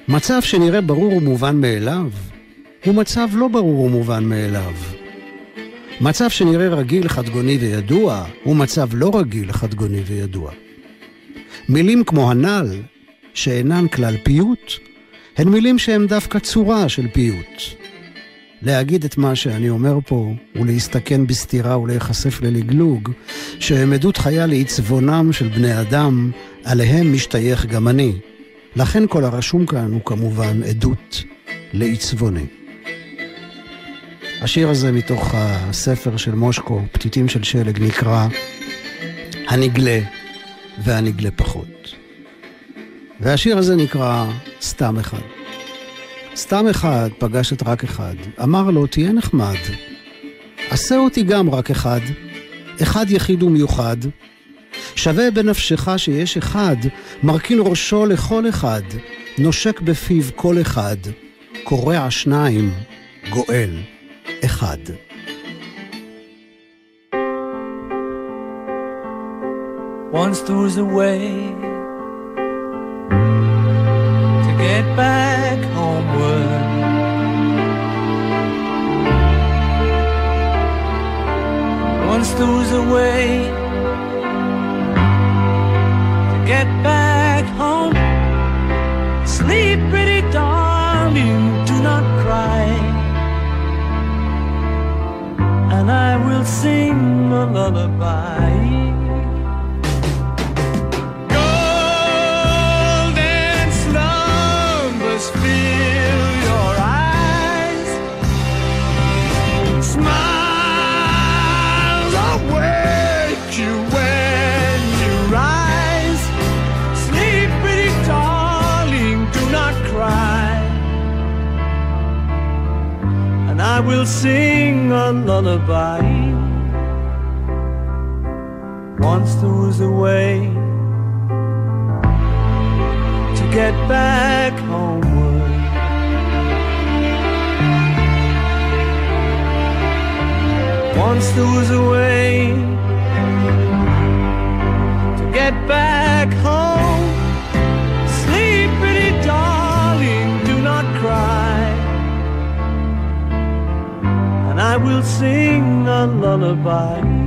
מצב 0.07 0.41
שנראה 0.41 0.81
ברור 0.81 1.17
ומובן 1.17 1.61
מאליו, 1.61 2.11
הוא 2.85 2.95
מצב 2.95 3.27
לא 3.33 3.47
ברור 3.47 3.79
ומובן 3.79 4.23
מאליו. 4.23 4.73
מצב 6.01 6.29
שנראה 6.29 6.67
רגיל, 6.67 7.07
חדגוני 7.07 7.57
וידוע, 7.57 8.25
הוא 8.43 8.55
מצב 8.55 8.89
לא 8.93 9.19
רגיל, 9.19 9.51
חדגוני 9.51 9.99
וידוע. 9.99 10.51
מילים 11.69 12.03
כמו 12.03 12.31
הנ"ל, 12.31 12.67
שאינן 13.33 13.87
כלל 13.87 14.15
פיוט, 14.23 14.73
הן 15.37 15.47
מילים 15.47 15.79
שהן 15.79 16.07
דווקא 16.07 16.39
צורה 16.39 16.89
של 16.89 17.07
פיוט. 17.13 17.61
להגיד 18.61 19.05
את 19.05 19.17
מה 19.17 19.35
שאני 19.35 19.69
אומר 19.69 19.99
פה, 20.05 20.33
ולהסתכן 20.55 21.27
בסתירה 21.27 21.79
ולהיחשף 21.79 22.41
ללגלוג, 22.41 23.11
שהם 23.59 23.93
עדות 23.93 24.17
חיה 24.17 24.45
לעצבונם 24.45 25.33
של 25.33 25.47
בני 25.47 25.81
אדם, 25.81 26.31
עליהם 26.63 27.13
משתייך 27.13 27.65
גם 27.65 27.87
אני. 27.87 28.13
לכן 28.75 29.03
כל 29.07 29.23
הרשום 29.23 29.65
כאן 29.65 29.91
הוא 29.91 30.01
כמובן 30.05 30.63
עדות 30.63 31.23
לעצבוני. 31.73 32.45
השיר 34.41 34.69
הזה 34.69 34.91
מתוך 34.91 35.31
הספר 35.33 36.17
של 36.17 36.35
מושקו, 36.35 36.81
פתיתים 36.91 37.27
של 37.27 37.43
שלג, 37.43 37.83
נקרא 37.83 38.27
הנגלה 39.47 39.99
והנגלה 40.83 41.31
פחות. 41.31 41.95
והשיר 43.19 43.57
הזה 43.57 43.75
נקרא 43.75 44.25
סתם 44.61 44.99
אחד. 44.99 45.21
סתם 46.35 46.67
אחד 46.67 47.09
פגש 47.17 47.53
את 47.53 47.63
רק 47.65 47.83
אחד, 47.83 48.15
אמר 48.43 48.69
לו, 48.71 48.87
תהיה 48.87 49.11
נחמד. 49.11 49.57
עשה 50.69 50.97
אותי 50.97 51.23
גם 51.23 51.49
רק 51.49 51.71
אחד, 51.71 51.99
אחד 52.81 53.05
יחיד 53.09 53.43
ומיוחד. 53.43 53.97
שווה 54.95 55.31
בנפשך 55.31 55.87
שיש 55.97 56.37
אחד, 56.37 56.75
מרכין 57.23 57.59
ראשו 57.61 58.05
לכל 58.05 58.49
אחד, 58.49 58.81
נושק 59.37 59.81
בפיו 59.81 60.23
כל 60.35 60.61
אחד, 60.61 60.97
קורע 61.63 62.11
שניים, 62.11 62.73
גואל 63.29 63.69
אחד. 64.45 65.04
Once 70.15 70.39
there 70.43 70.55
was 70.55 70.77
a 70.77 70.85
way 70.85 71.27
to 74.45 74.51
get 74.57 74.85
back 74.95 75.59
homeward. 75.75 76.61
Once 82.07 82.31
there 82.37 82.47
was 82.47 82.71
a 82.71 82.83
way 82.95 83.25
to 86.31 86.37
get 86.47 86.67
back 86.81 87.43
home. 87.59 87.93
Sleep, 89.27 89.79
pretty 89.89 90.21
darling, 90.31 91.65
do 91.65 91.75
not 91.83 92.03
cry. 92.23 92.63
And 95.75 95.91
I 95.91 96.15
will 96.25 96.45
sing 96.45 97.33
a 97.33 97.45
lullaby. 97.51 99.04
Will 123.97 124.05
sing 124.05 124.91
a 124.91 125.11
lullaby. 125.11 126.01
Once 128.99 129.35
there 129.35 129.57
was 129.65 129.79
a 129.79 129.89
way 129.89 130.49
to 133.37 133.43
get 133.59 133.73
back 133.87 134.53
homeward. 134.69 135.51
Once 141.07 141.27
there 141.35 141.51
was 141.57 141.69
a 141.71 141.83
way 141.93 142.49
to 145.19 145.23
get 145.31 145.53
back 145.67 146.14
I 154.71 154.77
will 154.77 155.03
sing 155.03 155.85
a 155.87 156.07
lullaby. 156.07 157.24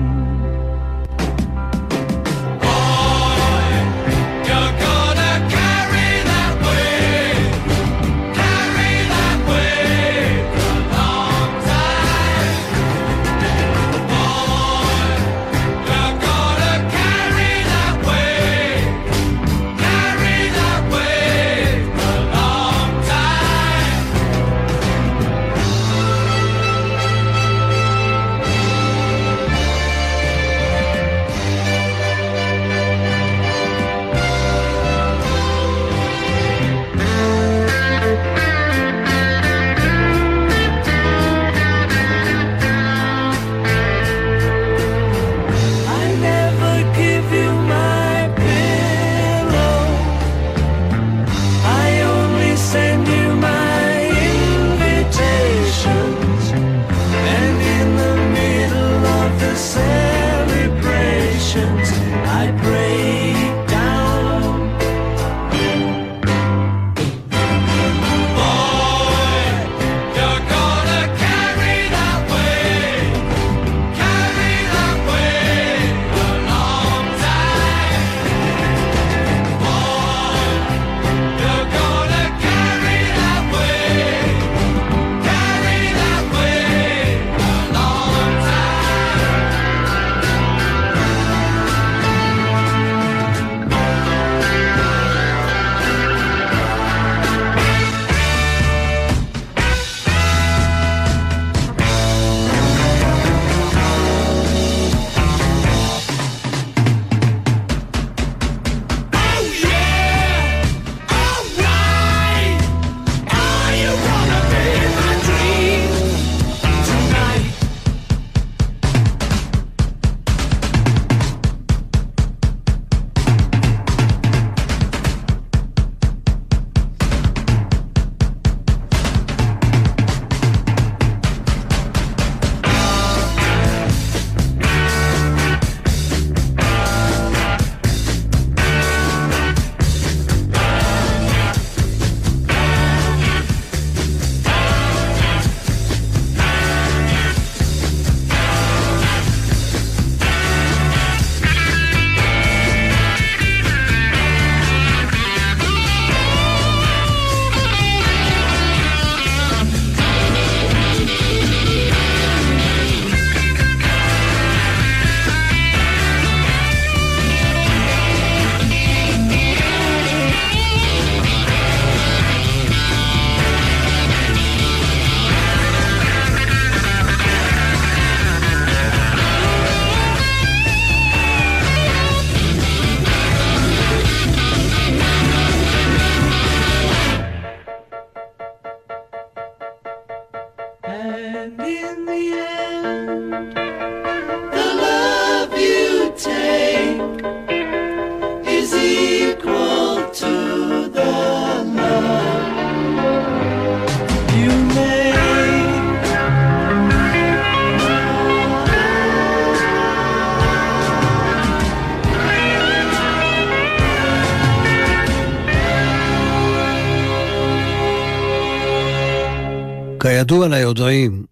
כידוע 220.69 220.89
ליודעים, 220.89 221.25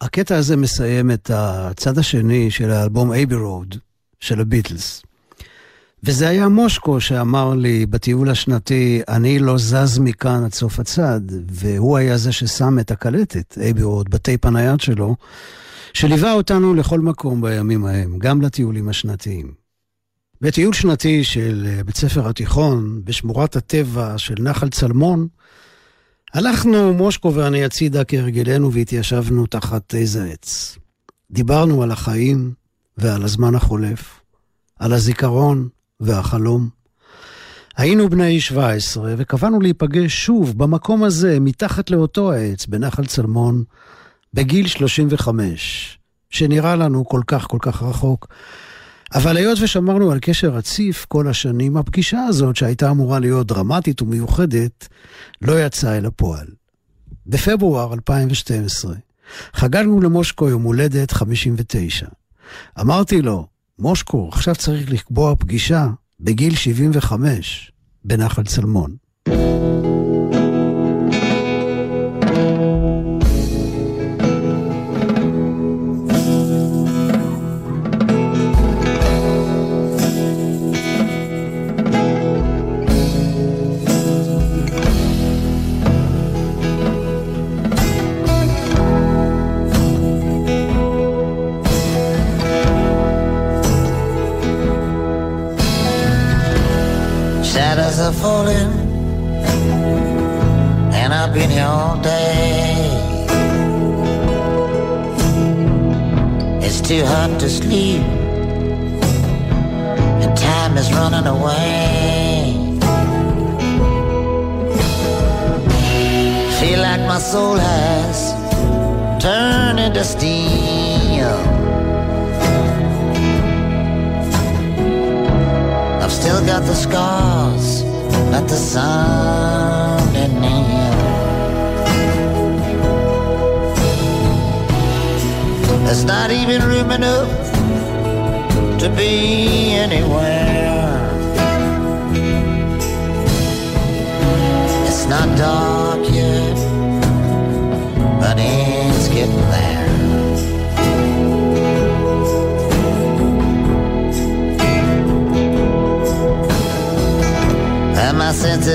הקטע 0.00 0.36
הזה 0.36 0.56
מסיים 0.56 1.10
את 1.10 1.30
הצד 1.34 1.98
השני 1.98 2.50
של 2.50 2.70
האלבום 2.70 3.12
Abbey 3.12 3.34
Road 3.34 3.74
של 4.20 4.40
הביטלס. 4.40 5.02
וזה 6.02 6.28
היה 6.28 6.48
מושקו 6.48 7.00
שאמר 7.00 7.54
לי 7.54 7.86
בטיול 7.86 8.30
השנתי, 8.30 9.02
אני 9.08 9.38
לא 9.38 9.58
זז 9.58 9.98
מכאן 9.98 10.44
עד 10.44 10.52
סוף 10.52 10.80
הצד, 10.80 11.20
והוא 11.50 11.96
היה 11.96 12.16
זה 12.16 12.32
ששם 12.32 12.78
את 12.78 12.90
הקלטת, 12.90 13.58
Abbey 13.60 13.82
Road, 13.82 14.10
בטייפ 14.10 14.44
הנייד 14.44 14.80
שלו, 14.80 15.16
שליווה 15.92 16.32
אותנו 16.32 16.74
לכל 16.74 17.00
מקום 17.00 17.40
בימים 17.40 17.84
ההם, 17.84 18.18
גם 18.18 18.42
לטיולים 18.42 18.88
השנתיים. 18.88 19.54
בטיול 20.40 20.72
שנתי 20.72 21.24
של 21.24 21.66
אה, 21.66 21.84
בית 21.84 21.96
ספר 21.96 22.28
התיכון, 22.28 23.00
בשמורת 23.04 23.56
הטבע 23.56 24.18
של 24.18 24.34
נחל 24.38 24.68
צלמון, 24.68 25.28
הלכנו, 26.34 26.94
מושקו 26.94 27.34
ואני 27.34 27.64
הצידה 27.64 28.04
כהרגלנו 28.04 28.72
והתיישבנו 28.72 29.46
תחת 29.46 29.94
איזה 29.94 30.24
עץ. 30.24 30.78
דיברנו 31.30 31.82
על 31.82 31.90
החיים 31.90 32.52
ועל 32.98 33.22
הזמן 33.22 33.54
החולף, 33.54 34.20
על 34.78 34.92
הזיכרון 34.92 35.68
והחלום. 36.00 36.68
היינו 37.76 38.08
בני 38.08 38.40
17 38.40 39.14
וקבענו 39.18 39.60
להיפגש 39.60 40.24
שוב 40.24 40.58
במקום 40.58 41.04
הזה, 41.04 41.40
מתחת 41.40 41.90
לאותו 41.90 42.32
העץ, 42.32 42.66
בנחל 42.66 43.06
צלמון, 43.06 43.64
בגיל 44.34 44.66
35, 44.66 45.98
שנראה 46.30 46.76
לנו 46.76 47.04
כל 47.04 47.20
כך 47.26 47.46
כל 47.46 47.58
כך 47.60 47.82
רחוק. 47.82 48.28
אבל 49.14 49.36
היות 49.36 49.58
ושמרנו 49.62 50.12
על 50.12 50.18
קשר 50.22 50.48
רציף 50.48 51.04
כל 51.08 51.28
השנים, 51.28 51.76
הפגישה 51.76 52.20
הזאת, 52.20 52.56
שהייתה 52.56 52.90
אמורה 52.90 53.18
להיות 53.18 53.46
דרמטית 53.46 54.02
ומיוחדת, 54.02 54.88
לא 55.42 55.64
יצאה 55.64 55.98
אל 55.98 56.06
הפועל. 56.06 56.46
בפברואר 57.26 57.94
2012 57.94 58.94
חגגנו 59.54 60.00
למושקו 60.00 60.48
יום 60.48 60.62
הולדת 60.62 61.10
59. 61.10 62.06
אמרתי 62.80 63.22
לו, 63.22 63.46
מושקו, 63.78 64.28
עכשיו 64.32 64.54
צריך 64.54 64.90
לקבוע 64.90 65.34
פגישה 65.36 65.86
בגיל 66.20 66.54
75 66.54 67.72
בנחל 68.04 68.42
צלמון. 68.42 68.96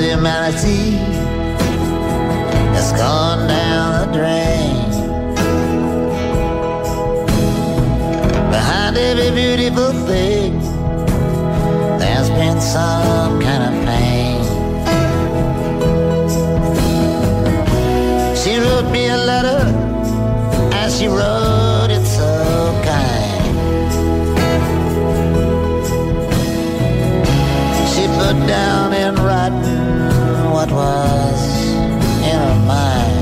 Humanity 0.09 0.97
has 2.73 2.91
gone 2.93 3.47
down 3.47 3.87
the 4.01 4.17
drain. 4.17 4.89
Behind 8.49 8.97
every 8.97 9.29
beautiful 9.29 9.91
thing, 10.07 10.59
there's 11.99 12.29
been 12.29 12.59
some 12.59 13.39
kind 13.39 13.63
of 13.67 13.73
pain. 13.85 14.41
She 18.35 18.57
wrote 18.57 18.89
me 18.89 19.09
a 19.09 19.17
letter, 19.17 19.61
and 20.73 20.91
she 20.91 21.07
wrote 21.07 21.91
it 21.91 22.05
so 22.17 22.31
kind. 22.83 23.45
She 27.93 28.07
put 28.17 28.37
down 28.47 28.88
what 30.71 30.75
was 30.75 31.41
in 32.23 32.37
her 32.45 32.59
mind. 32.65 33.19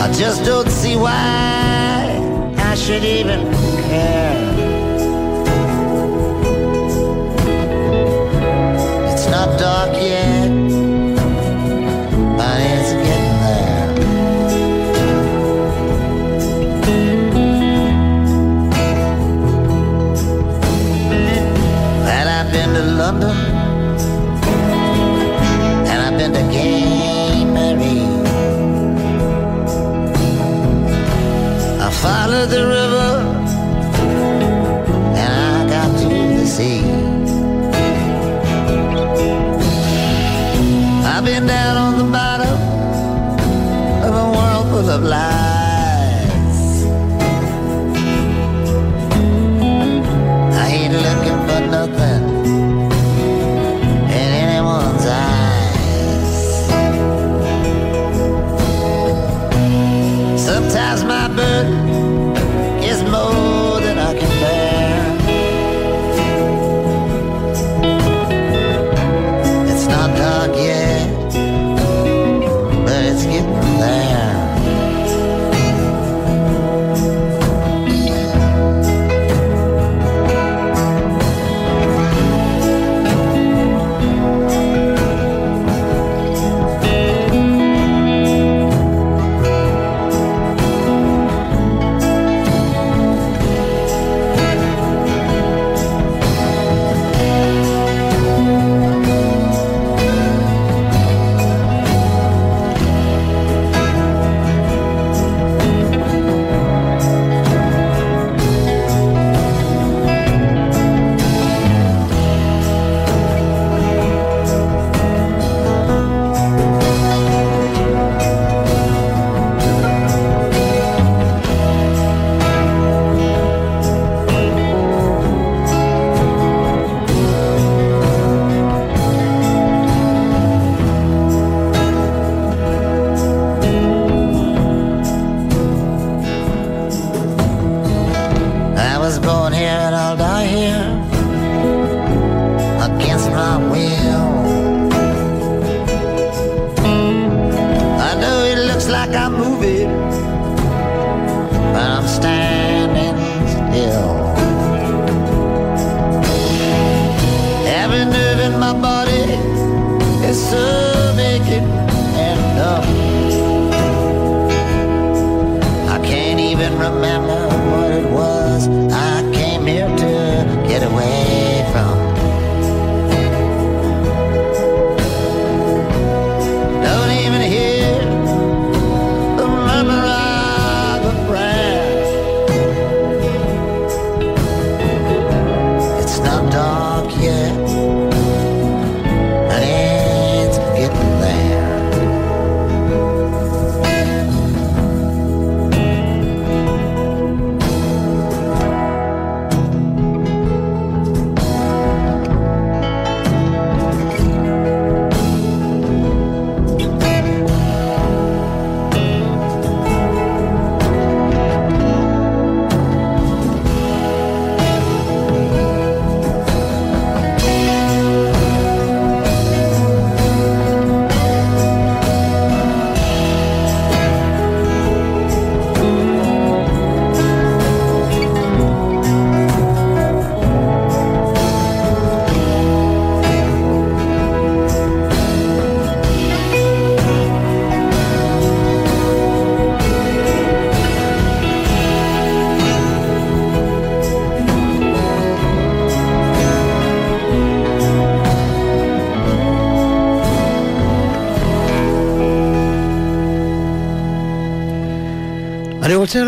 I 0.00 0.12
just 0.12 0.44
don't 0.44 0.70
see 0.70 0.96
why 0.96 2.18
I 2.58 2.74
should 2.74 3.04
even 3.04 3.40
care. 3.88 4.33
other 32.44 32.73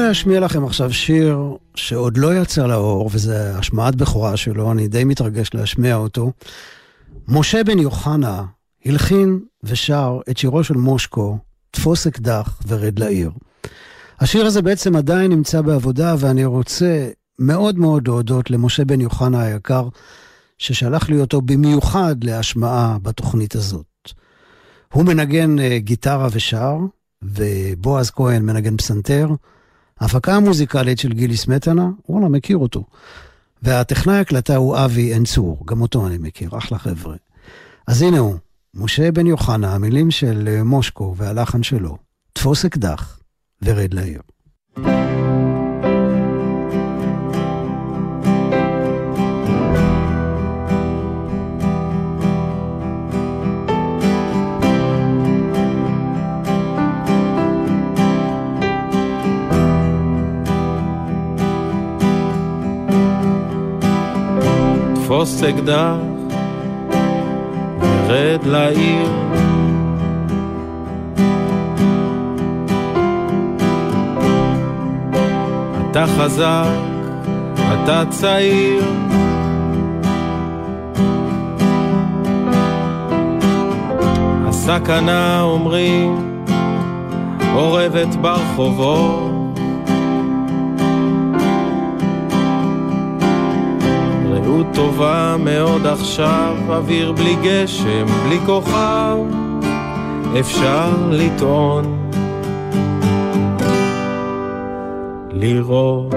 להשמיע 0.08 0.40
לכם 0.40 0.64
עכשיו 0.64 0.92
שיר 0.92 1.56
שעוד 1.74 2.16
לא 2.16 2.34
יצא 2.34 2.66
לאור, 2.66 3.10
וזה 3.12 3.56
השמעת 3.56 3.94
בכורה 3.94 4.36
שלו, 4.36 4.72
אני 4.72 4.88
די 4.88 5.04
מתרגש 5.04 5.50
להשמיע 5.54 5.96
אותו. 5.96 6.32
משה 7.28 7.64
בן 7.64 7.78
יוחנה 7.78 8.44
הלחין 8.84 9.40
ושר 9.64 10.18
את 10.30 10.38
שירו 10.38 10.64
של 10.64 10.74
מושקו, 10.74 11.38
תפוס 11.70 12.06
אקדח 12.06 12.60
ורד 12.66 12.98
לעיר. 12.98 13.30
השיר 14.20 14.46
הזה 14.46 14.62
בעצם 14.62 14.96
עדיין 14.96 15.30
נמצא 15.30 15.60
בעבודה, 15.60 16.14
ואני 16.18 16.44
רוצה 16.44 17.08
מאוד 17.38 17.78
מאוד 17.78 18.08
להודות 18.08 18.50
למשה 18.50 18.84
בן 18.84 19.00
יוחנה 19.00 19.42
היקר, 19.42 19.88
ששלח 20.58 21.08
לי 21.08 21.20
אותו 21.20 21.40
במיוחד 21.42 22.24
להשמעה 22.24 22.98
בתוכנית 23.02 23.54
הזאת. 23.54 23.86
הוא 24.92 25.04
מנגן 25.04 25.58
uh, 25.58 25.62
גיטרה 25.76 26.28
ושר, 26.32 26.76
ובועז 27.22 28.10
כהן 28.10 28.42
מנגן 28.42 28.76
פסנתר. 28.76 29.28
ההפקה 30.00 30.34
המוזיקלית 30.34 30.98
של 30.98 31.12
גילי 31.12 31.36
סמטנה, 31.36 31.88
וואלה, 32.08 32.28
מכיר 32.28 32.56
אותו. 32.56 32.84
והטכנאי 33.62 34.18
הקלטה 34.18 34.56
הוא 34.56 34.76
אבי 34.76 35.02
עין 35.12 35.24
צור, 35.24 35.62
גם 35.66 35.80
אותו 35.82 36.06
אני 36.06 36.18
מכיר, 36.18 36.58
אחלה 36.58 36.78
חבר'ה. 36.78 37.16
אז 37.86 38.02
הנה 38.02 38.18
הוא, 38.18 38.34
משה 38.74 39.12
בן 39.12 39.26
יוחנה, 39.26 39.74
המילים 39.74 40.10
של 40.10 40.48
אה, 40.48 40.64
מושקו 40.64 41.14
והלחן 41.16 41.62
שלו, 41.62 41.96
תפוס 42.32 42.64
אקדח 42.64 43.18
ורד 43.62 43.94
לעיר. 43.94 44.20
תפוס 65.26 65.42
אקדח, 65.42 65.96
ורד 68.06 68.46
לעיר. 68.46 69.08
אתה 75.90 76.04
חזק, 76.06 76.66
אתה 77.54 78.02
צעיר. 78.10 78.84
הסכנה 84.48 85.40
אומרים, 85.42 86.40
אורבת 87.54 88.14
ברחובות. 88.20 89.35
רעות 94.56 94.74
טובה 94.74 95.36
מאוד 95.38 95.86
עכשיו, 95.86 96.56
אוויר 96.68 97.12
בלי 97.12 97.36
גשם, 97.42 98.06
בלי 98.26 98.38
כוכב, 98.46 99.16
אפשר 100.40 100.90
לטעון, 101.10 102.10
לראות. 105.30 106.14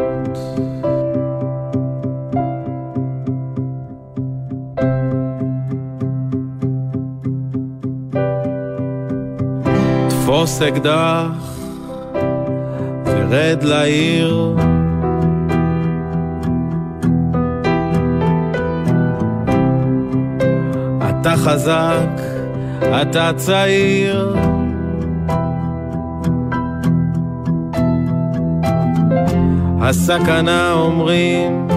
תפוס 10.10 10.62
אקדח 10.62 11.60
ורד 13.06 13.64
לעיר 13.64 14.56
אתה 21.22 21.36
חזק, 21.36 22.22
אתה 23.02 23.32
צעיר. 23.36 24.36
הסכנה 29.82 30.74
אומרים, 30.74 31.68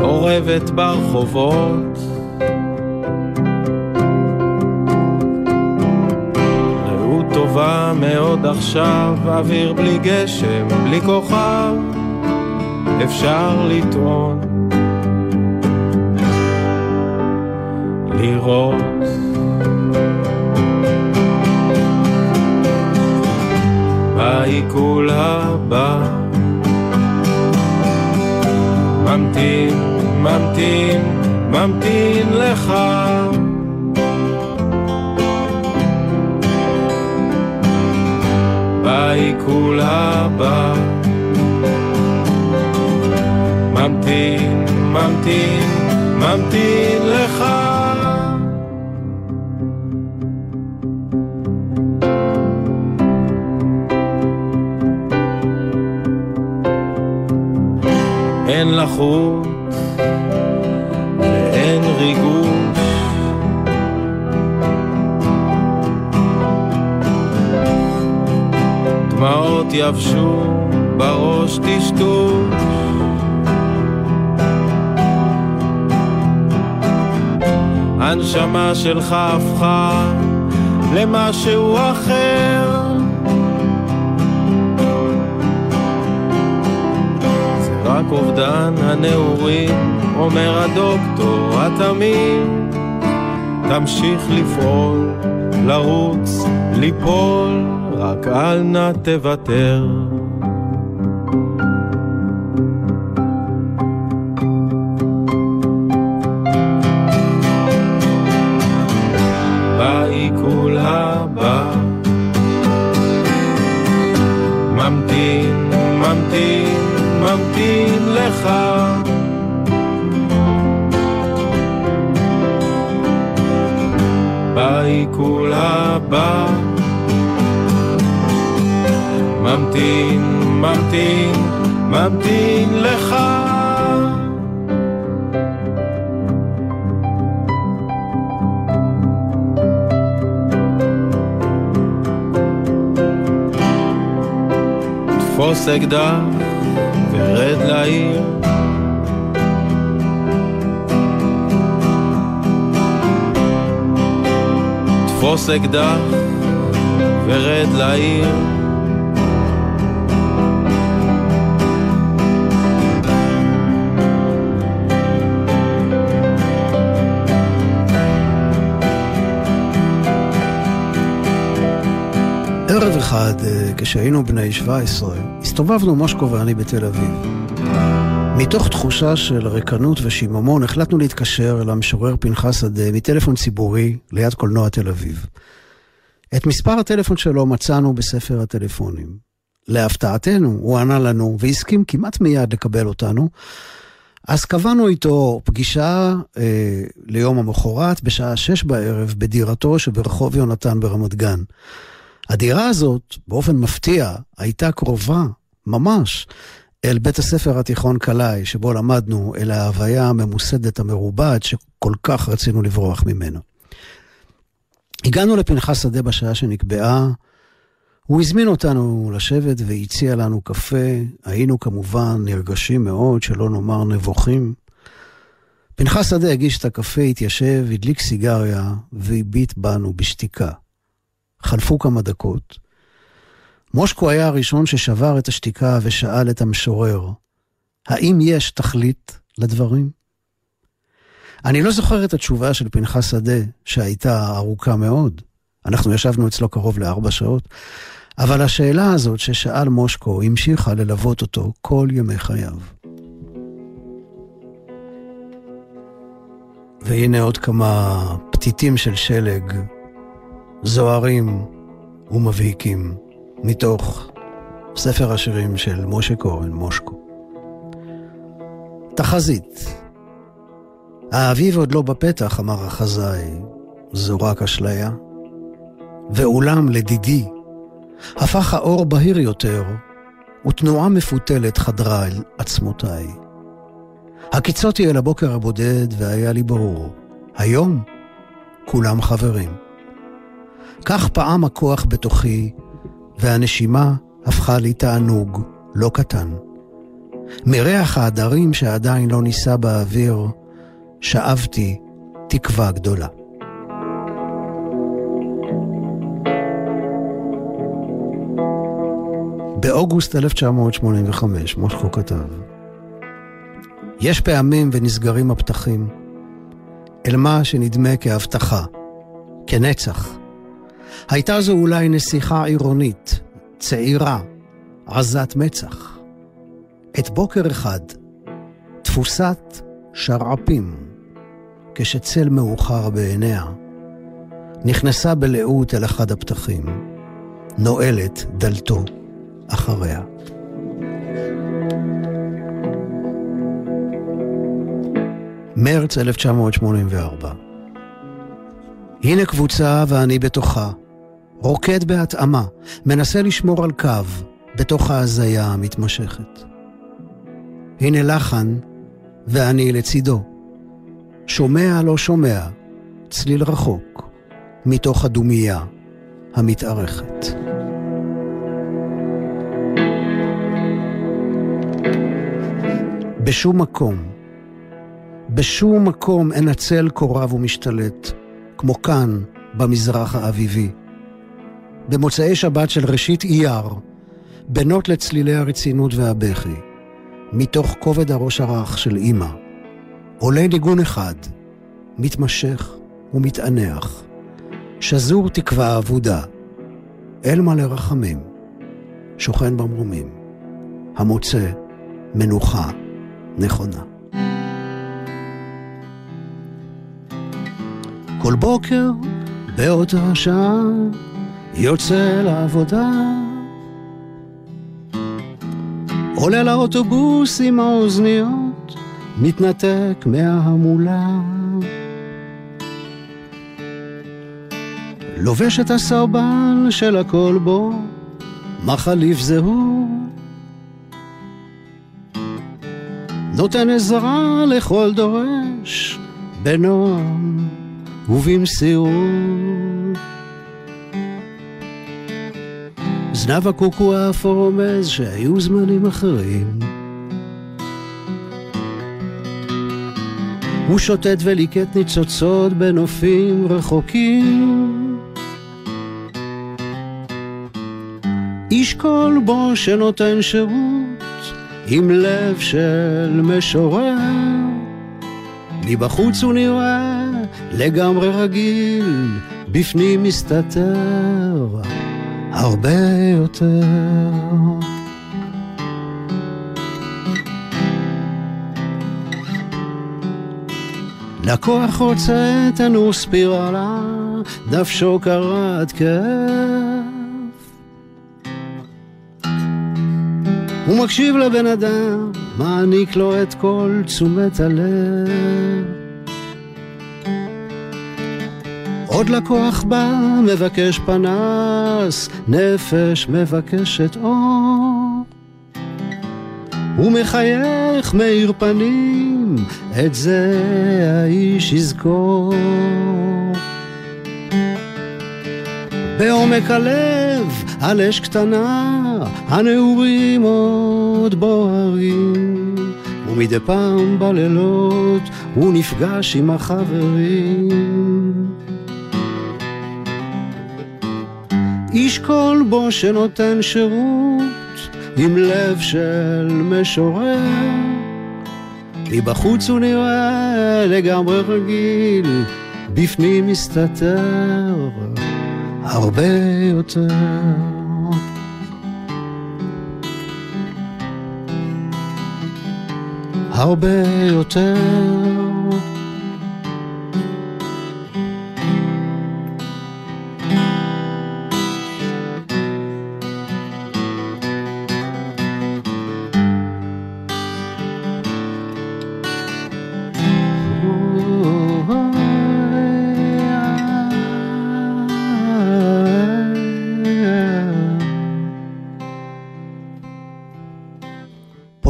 אורבת 0.00 0.70
ברחובות. 0.70 1.98
רעות 6.86 7.26
טובה 7.32 7.92
מאוד 8.00 8.46
עכשיו, 8.46 9.18
אוויר 9.26 9.72
בלי 9.72 9.98
גשם, 10.02 10.68
בלי 10.84 11.00
כוכב, 11.00 11.74
אפשר 13.04 13.66
לטעון. 13.68 14.43
לראות. 18.20 18.74
בעיכול 24.16 25.10
הבא 25.10 25.98
ממתין, 29.04 29.74
ממתין, 30.22 31.02
ממתין 31.50 32.28
לך. 32.32 32.72
בעיכול 38.82 39.80
הבא 39.82 40.74
ממתין, 43.72 44.64
ממתין, 44.92 45.68
ממתין 46.18 47.02
לך 47.06 47.44
לחות 58.84 59.46
ואין 61.18 61.82
ריגוש. 61.98 62.78
דמעות 69.08 69.66
יבשו 69.72 70.42
בראש 70.96 71.58
טשטוש. 71.58 72.54
הנשמה 78.00 78.74
שלך 78.74 79.12
הפכה 79.18 80.12
למשהו 80.94 81.76
אחר. 81.76 82.73
רק 88.04 88.12
אובדן 88.12 88.74
הנעורים, 88.78 89.98
אומר 90.16 90.58
הדוקטור 90.58 91.48
התמים. 91.52 92.70
תמשיך 93.68 94.22
לפעול, 94.30 95.10
לרוץ, 95.66 96.44
ליפול, 96.74 97.64
רק 97.92 98.26
אל 98.26 98.62
נא 98.62 98.92
תוותר. 99.02 99.86
הבא 126.14 126.46
ממתין, 129.40 130.22
ממתין, 130.44 131.32
ממתין 131.88 132.68
לך. 132.82 133.16
תפוס 145.18 145.68
אקדח 145.68 146.14
ורד 147.12 147.58
לעיר. 147.68 148.33
תפוס 155.34 155.50
אקדח 155.50 155.98
ורד 157.26 157.68
לעיר. 157.78 158.28
ערב 172.68 172.96
אחד, 172.96 173.34
אה, 173.44 173.72
כשהיינו 173.76 174.24
בני 174.24 174.52
17, 174.52 175.14
הסתובבנו 175.42 175.96
מושקו 175.96 176.30
ואני 176.30 176.54
בתל 176.54 176.84
אביב. 176.84 177.43
מתוך 178.44 178.68
תחושה 178.68 179.16
של 179.16 179.48
ריקנות 179.48 179.98
ושיממון, 180.02 180.62
החלטנו 180.62 180.98
להתקשר 180.98 181.58
אל 181.62 181.70
המשורר 181.70 182.14
פנחס 182.20 182.60
שדה 182.60 182.92
מטלפון 182.92 183.34
ציבורי 183.34 183.96
ליד 184.12 184.34
קולנוע 184.34 184.68
תל 184.68 184.88
אביב. 184.88 185.26
את 186.36 186.46
מספר 186.46 186.70
הטלפון 186.70 187.16
שלו 187.16 187.46
מצאנו 187.46 187.94
בספר 187.94 188.40
הטלפונים. 188.40 189.16
להפתעתנו, 189.68 190.58
הוא 190.60 190.78
ענה 190.78 190.98
לנו 190.98 191.36
והסכים 191.40 191.84
כמעט 191.84 192.20
מיד 192.20 192.52
לקבל 192.52 192.86
אותנו. 192.86 193.28
אז 194.28 194.44
קבענו 194.44 194.88
איתו 194.88 195.40
פגישה 195.44 196.14
אה, 196.38 196.82
ליום 197.06 197.38
המחרת 197.38 198.02
בשעה 198.02 198.36
שש 198.36 198.64
בערב 198.64 199.14
בדירתו 199.18 199.78
שברחוב 199.78 200.36
יונתן 200.36 200.80
ברמת 200.80 201.14
גן. 201.14 201.40
הדירה 202.28 202.66
הזאת, 202.68 203.16
באופן 203.28 203.56
מפתיע, 203.56 204.14
הייתה 204.38 204.72
קרובה, 204.72 205.24
ממש, 205.66 206.26
אל 206.84 206.98
בית 206.98 207.18
הספר 207.18 207.58
התיכון 207.58 207.98
קלעי, 207.98 208.46
שבו 208.46 208.72
למדנו, 208.72 209.34
אל 209.36 209.50
ההוויה 209.50 210.08
הממוסדת 210.08 210.78
המרובעת 210.78 211.42
שכל 211.42 211.92
כך 212.02 212.28
רצינו 212.28 212.62
לברוח 212.62 213.04
ממנו. 213.06 213.40
הגענו 215.04 215.36
לפנחס 215.36 215.82
שדה 215.82 216.02
בשעה 216.02 216.34
שנקבעה, 216.34 217.08
הוא 218.06 218.20
הזמין 218.20 218.48
אותנו 218.48 219.10
לשבת 219.14 219.56
והציע 219.66 220.16
לנו 220.16 220.40
קפה, 220.40 221.00
היינו 221.24 221.58
כמובן 221.58 222.22
נרגשים 222.24 222.84
מאוד, 222.84 223.22
שלא 223.22 223.50
נאמר 223.50 223.84
נבוכים. 223.84 224.54
פנחס 225.74 226.10
שדה 226.10 226.32
הגיש 226.32 226.58
את 226.58 226.64
הקפה, 226.64 227.02
התיישב, 227.02 227.66
הדליק 227.72 228.00
סיגריה 228.00 228.74
והביט 228.92 229.54
בנו 229.56 229.92
בשתיקה. 229.96 230.50
חלפו 231.42 231.78
כמה 231.78 232.02
דקות. 232.02 232.63
מושקו 233.74 234.10
היה 234.10 234.26
הראשון 234.26 234.66
ששבר 234.66 235.18
את 235.18 235.28
השתיקה 235.28 235.78
ושאל 235.82 236.30
את 236.30 236.40
המשורר, 236.40 237.08
האם 237.88 238.18
יש 238.20 238.50
תכלית 238.50 239.18
לדברים? 239.38 239.90
אני 241.44 241.62
לא 241.62 241.70
זוכר 241.70 242.04
את 242.04 242.14
התשובה 242.14 242.54
של 242.54 242.68
פנחס 242.68 243.10
שדה, 243.10 243.38
שהייתה 243.64 244.36
ארוכה 244.36 244.76
מאוד. 244.76 245.22
אנחנו 245.66 245.92
ישבנו 245.92 246.28
אצלו 246.28 246.48
קרוב 246.48 246.78
לארבע 246.78 247.10
שעות, 247.10 247.48
אבל 248.18 248.42
השאלה 248.42 248.92
הזאת 248.92 249.18
ששאל 249.18 249.68
מושקו 249.68 250.22
המשיכה 250.22 250.74
ללוות 250.74 251.22
אותו 251.22 251.52
כל 251.60 251.88
ימי 251.92 252.18
חייו. 252.18 252.56
והנה 256.80 257.20
עוד 257.20 257.38
כמה 257.38 258.00
פתיתים 258.32 258.76
של 258.76 258.94
שלג, 258.94 259.52
זוהרים 260.62 261.44
ומבהיקים, 262.10 263.03
מתוך 263.44 264.10
ספר 264.76 265.12
השירים 265.12 265.56
של 265.56 265.84
משה 265.86 266.16
כהן, 266.16 266.50
מושקו. 266.50 267.00
תחזית. 268.96 269.74
האביב 271.12 271.58
עוד 271.58 271.72
לא 271.72 271.82
בפתח, 271.82 272.40
אמר 272.40 272.64
החזאי, 272.64 273.30
זו 273.92 274.16
רק 274.16 274.42
אשליה. 274.42 274.90
ואולם, 276.10 276.68
לדידי, 276.68 277.24
הפך 278.16 278.54
האור 278.54 278.84
בהיר 278.84 279.18
יותר, 279.18 279.64
ותנועה 280.46 280.88
מפותלת 280.88 281.58
חדרה 281.58 282.06
אל 282.06 282.22
עצמותיי. 282.38 283.06
הקיצותי 284.32 284.90
אל 284.90 284.96
הבוקר 284.96 285.34
הבודד, 285.34 285.86
והיה 285.98 286.32
לי 286.32 286.42
ברור, 286.42 286.94
היום 287.36 287.82
כולם 288.64 289.02
חברים. 289.02 289.56
כך 290.84 291.08
פעם 291.08 291.44
הכוח 291.44 291.86
בתוכי, 291.88 292.52
והנשימה 293.18 293.94
הפכה 294.26 294.58
לי 294.58 294.74
תענוג 294.74 295.42
לא 295.74 295.90
קטן. 295.94 296.34
מריח 297.46 297.98
העדרים 297.98 298.54
שעדיין 298.54 299.10
לא 299.10 299.22
נישא 299.22 299.56
באוויר, 299.56 300.26
שאבתי 301.00 301.80
תקווה 302.28 302.72
גדולה. 302.72 303.06
באוגוסט 309.60 310.16
1985, 310.16 311.56
מושקו 311.56 311.92
כתב, 311.92 312.16
יש 314.00 314.20
פעמים 314.20 314.70
ונסגרים 314.72 315.30
הפתחים 315.30 315.88
אל 317.06 317.16
מה 317.16 317.44
שנדמה 317.44 317.96
כהבטחה, 317.96 318.64
כנצח. 319.46 320.23
הייתה 321.08 321.40
זו 321.40 321.52
אולי 321.52 321.88
נסיכה 321.88 322.44
עירונית, 322.44 323.20
צעירה, 323.58 324.20
עזת 324.86 325.36
מצח. 325.36 325.98
את 326.98 327.10
בוקר 327.10 327.46
אחד, 327.46 327.80
תפוסת 328.82 329.60
שרעפים, 329.94 330.76
כשצל 331.74 332.28
מאוחר 332.28 332.90
בעיניה, 332.90 333.44
נכנסה 334.64 335.14
בלאות 335.14 335.74
אל 335.74 335.84
אחד 335.84 336.12
הפתחים, 336.12 336.62
נועלת 337.58 338.24
דלתו 338.38 338.84
אחריה. 339.48 340.00
מרץ 345.56 345.98
1984 345.98 347.32
הנה 349.02 349.24
קבוצה 349.24 349.84
ואני 349.88 350.18
בתוכה, 350.18 350.70
רוקד 351.44 351.84
בהתאמה, 351.84 352.44
מנסה 352.86 353.22
לשמור 353.22 353.64
על 353.64 353.70
קו 353.70 353.88
בתוך 354.56 354.90
ההזיה 354.90 355.46
המתמשכת. 355.46 356.42
הנה 357.80 358.02
לחן 358.02 358.58
ואני 359.26 359.72
לצידו. 359.72 360.22
שומע 361.26 361.82
לא 361.84 361.96
שומע, 361.96 362.40
צליל 363.10 363.42
רחוק, 363.42 364.08
מתוך 364.66 365.04
הדומייה 365.04 365.60
המתארכת. 366.34 367.26
בשום 373.24 373.60
מקום, 373.60 373.96
בשום 375.30 375.88
מקום 375.88 376.32
אין 376.32 376.48
הצל 376.48 376.88
קורב 376.88 377.34
ומשתלט, 377.34 378.12
כמו 378.58 378.82
כאן, 378.82 379.20
במזרח 379.54 380.14
האביבי. 380.14 380.70
במוצאי 381.88 382.34
שבת 382.34 382.70
של 382.70 382.84
ראשית 382.84 383.24
אייר, 383.24 383.62
בנות 384.48 384.88
לצלילי 384.88 385.34
הרצינות 385.34 385.94
והבכי, 385.94 386.54
מתוך 387.32 387.76
כובד 387.78 388.10
הראש 388.10 388.40
הרך 388.40 388.78
של 388.78 388.96
אימא, 388.96 389.28
עולה 390.18 390.46
ניגון 390.48 390.80
אחד, 390.80 391.14
מתמשך 391.98 392.72
ומתענח, 393.14 394.02
שזור 394.80 395.28
תקווה 395.28 395.78
אבודה, 395.78 396.20
אל 397.24 397.40
מלא 397.40 397.62
רחמים, 397.62 398.20
שוכן 399.18 399.56
במרומים, 399.56 400.08
המוצא 400.96 401.50
מנוחה 402.14 402.70
נכונה. 403.38 403.82
כל 408.22 408.34
בוקר 408.34 408.90
באותה 409.56 410.14
שעה 410.14 410.62
יוצא 411.56 412.22
לעבודה. 412.24 412.90
עולה 416.14 416.42
לאוטובוס 416.42 417.40
עם 417.40 417.60
האוזניות, 417.60 418.74
מתנתק 419.20 420.06
מההמולה. 420.06 421.20
לובש 425.16 425.60
את 425.60 425.70
הסרבן 425.70 426.66
של 426.70 426.96
הכל 426.96 427.38
בו, 427.44 427.72
מחליף 428.64 429.18
זהות. 429.18 429.84
נותן 433.36 433.70
עזרה 433.70 434.44
לכל 434.46 434.92
דורש, 434.94 435.98
בנועם 436.42 437.48
ובמסירות. 438.08 439.73
זנב 443.14 443.48
הקוקו 443.48 443.94
האפור 443.94 444.34
רומז 444.34 444.88
שהיו 444.88 445.40
זמנים 445.40 445.86
אחרים. 445.86 446.58
הוא 450.68 450.78
שוטט 450.78 451.18
וליקט 451.22 451.76
ניצוצות 451.76 452.52
בנופים 452.52 453.46
רחוקים. 453.50 454.98
איש 458.50 458.74
כל 458.74 459.18
בו 459.24 459.50
שנותן 459.54 460.22
שירות 460.22 461.34
עם 461.66 461.90
לב 461.90 462.38
של 462.38 463.20
משורר. 463.22 463.96
מבחוץ 465.66 466.22
הוא 466.22 466.32
נראה 466.32 467.04
לגמרי 467.52 468.08
רגיל, 468.08 469.18
בפנים 469.48 470.02
מסתתר 470.02 471.46
הרבה 472.34 472.70
יותר. 473.16 473.60
לקוח 481.24 481.76
רוצה 481.76 482.50
תנור 482.56 482.92
ספירלה, 482.92 483.80
נפשו 484.52 484.98
קרת 485.02 485.72
כיף. 485.72 485.88
הוא 490.66 490.84
מקשיב 490.84 491.16
לבן 491.16 491.46
אדם, 491.46 492.12
מעניק 492.38 492.96
לו 492.96 493.22
את 493.22 493.34
כל 493.34 493.82
תשומת 493.86 494.40
הלב. 494.40 495.83
עוד 498.94 499.08
לקוח 499.08 499.62
בא, 499.62 500.20
מבקש 500.32 500.78
פנס, 500.78 502.08
נפש 502.28 503.08
מבקשת 503.08 503.96
אור. 504.02 505.04
הוא 506.76 506.92
מחייך, 506.92 507.94
מאיר 507.94 508.32
פנים, 508.38 509.36
את 509.86 509.94
זה 509.94 510.42
האיש 511.02 511.52
יזכור. 511.52 512.34
בעומק 515.98 516.50
הלב, 516.50 517.44
על 517.60 517.80
אש 517.80 518.00
קטנה, 518.00 518.98
הנעורים 519.28 520.22
עוד 520.22 521.14
בוערים. 521.14 522.54
ומדי 523.08 523.40
פעם 523.40 523.98
בלילות 523.98 525.02
הוא 525.34 525.52
נפגש 525.52 526.16
עם 526.16 526.30
החברים. 526.30 527.93
איש 531.74 531.98
כלבו 531.98 532.72
שנותן 532.72 533.42
שירות 533.42 534.68
עם 534.96 535.16
לב 535.16 535.60
של 535.60 536.28
משורר. 536.32 537.18
מבחוץ 538.90 539.50
הוא 539.50 539.60
נראה 539.60 540.66
לגמרי 540.66 541.20
רגיל, 541.20 542.24
בפנים 542.74 543.26
מסתתר 543.26 544.68
הרבה 545.62 546.06
יותר. 546.50 546.86
הרבה 553.30 553.82
יותר. 554.10 555.23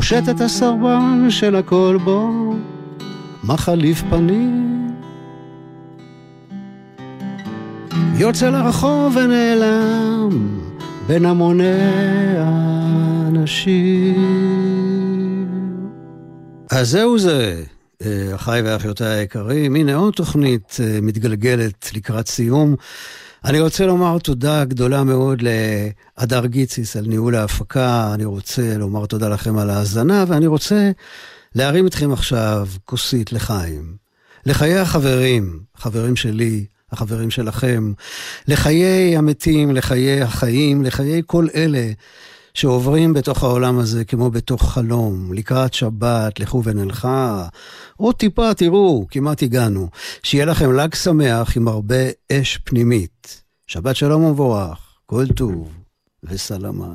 פושט 0.04 0.28
את 0.30 0.40
הסרבן 0.40 1.26
של 1.30 1.56
הכל 1.56 1.98
בו, 2.04 2.54
מחליף 3.44 4.02
פנים. 4.10 4.88
יוצא 8.14 8.50
לרחוב 8.50 9.16
ונעלם 9.16 10.60
בין 11.06 11.26
המוני 11.26 11.64
האנשים. 12.38 13.74
אז 16.70 16.90
זהו 16.90 17.18
זה, 17.18 17.62
אה, 18.02 18.34
אחיי 18.34 18.62
ואחיותיי 18.62 19.18
היקרים. 19.18 19.76
הנה 19.76 19.94
עוד 19.94 20.14
תוכנית 20.14 20.76
אה, 20.80 20.98
מתגלגלת 21.02 21.90
לקראת 21.94 22.28
סיום. 22.28 22.76
אני 23.44 23.60
רוצה 23.60 23.86
לומר 23.86 24.18
תודה 24.18 24.64
גדולה 24.64 25.04
מאוד 25.04 25.42
להדר 25.42 26.46
גיציס 26.46 26.96
על 26.96 27.06
ניהול 27.06 27.34
ההפקה, 27.34 28.10
אני 28.14 28.24
רוצה 28.24 28.78
לומר 28.78 29.06
תודה 29.06 29.28
לכם 29.28 29.58
על 29.58 29.70
ההאזנה, 29.70 30.24
ואני 30.28 30.46
רוצה 30.46 30.90
להרים 31.54 31.86
אתכם 31.86 32.12
עכשיו 32.12 32.68
כוסית 32.84 33.32
לחיים. 33.32 33.96
לחיי 34.46 34.78
החברים, 34.78 35.60
חברים 35.76 36.16
שלי, 36.16 36.64
החברים 36.92 37.30
שלכם, 37.30 37.92
לחיי 38.48 39.16
המתים, 39.16 39.70
לחיי 39.70 40.22
החיים, 40.22 40.84
לחיי 40.84 41.22
כל 41.26 41.46
אלה 41.54 41.92
שעוברים 42.54 43.12
בתוך 43.12 43.42
העולם 43.42 43.78
הזה 43.78 44.04
כמו 44.04 44.30
בתוך 44.30 44.72
חלום, 44.72 45.32
לקראת 45.32 45.74
שבת, 45.74 46.40
לכו 46.40 46.64
ונלכה, 46.64 47.46
עוד 47.96 48.14
טיפה, 48.14 48.54
תראו, 48.54 49.06
כמעט 49.10 49.42
הגענו. 49.42 49.88
שיהיה 50.22 50.44
לכם 50.44 50.72
ל"ג 50.72 50.94
שמח 50.94 51.56
עם 51.56 51.68
הרבה 51.68 52.04
אש 52.32 52.58
פנימית. 52.64 53.42
שבת 53.66 53.96
שלום 53.96 54.24
ומבורך, 54.24 54.78
כל 55.06 55.26
טוב 55.26 55.68
וסלמה. 56.24 56.92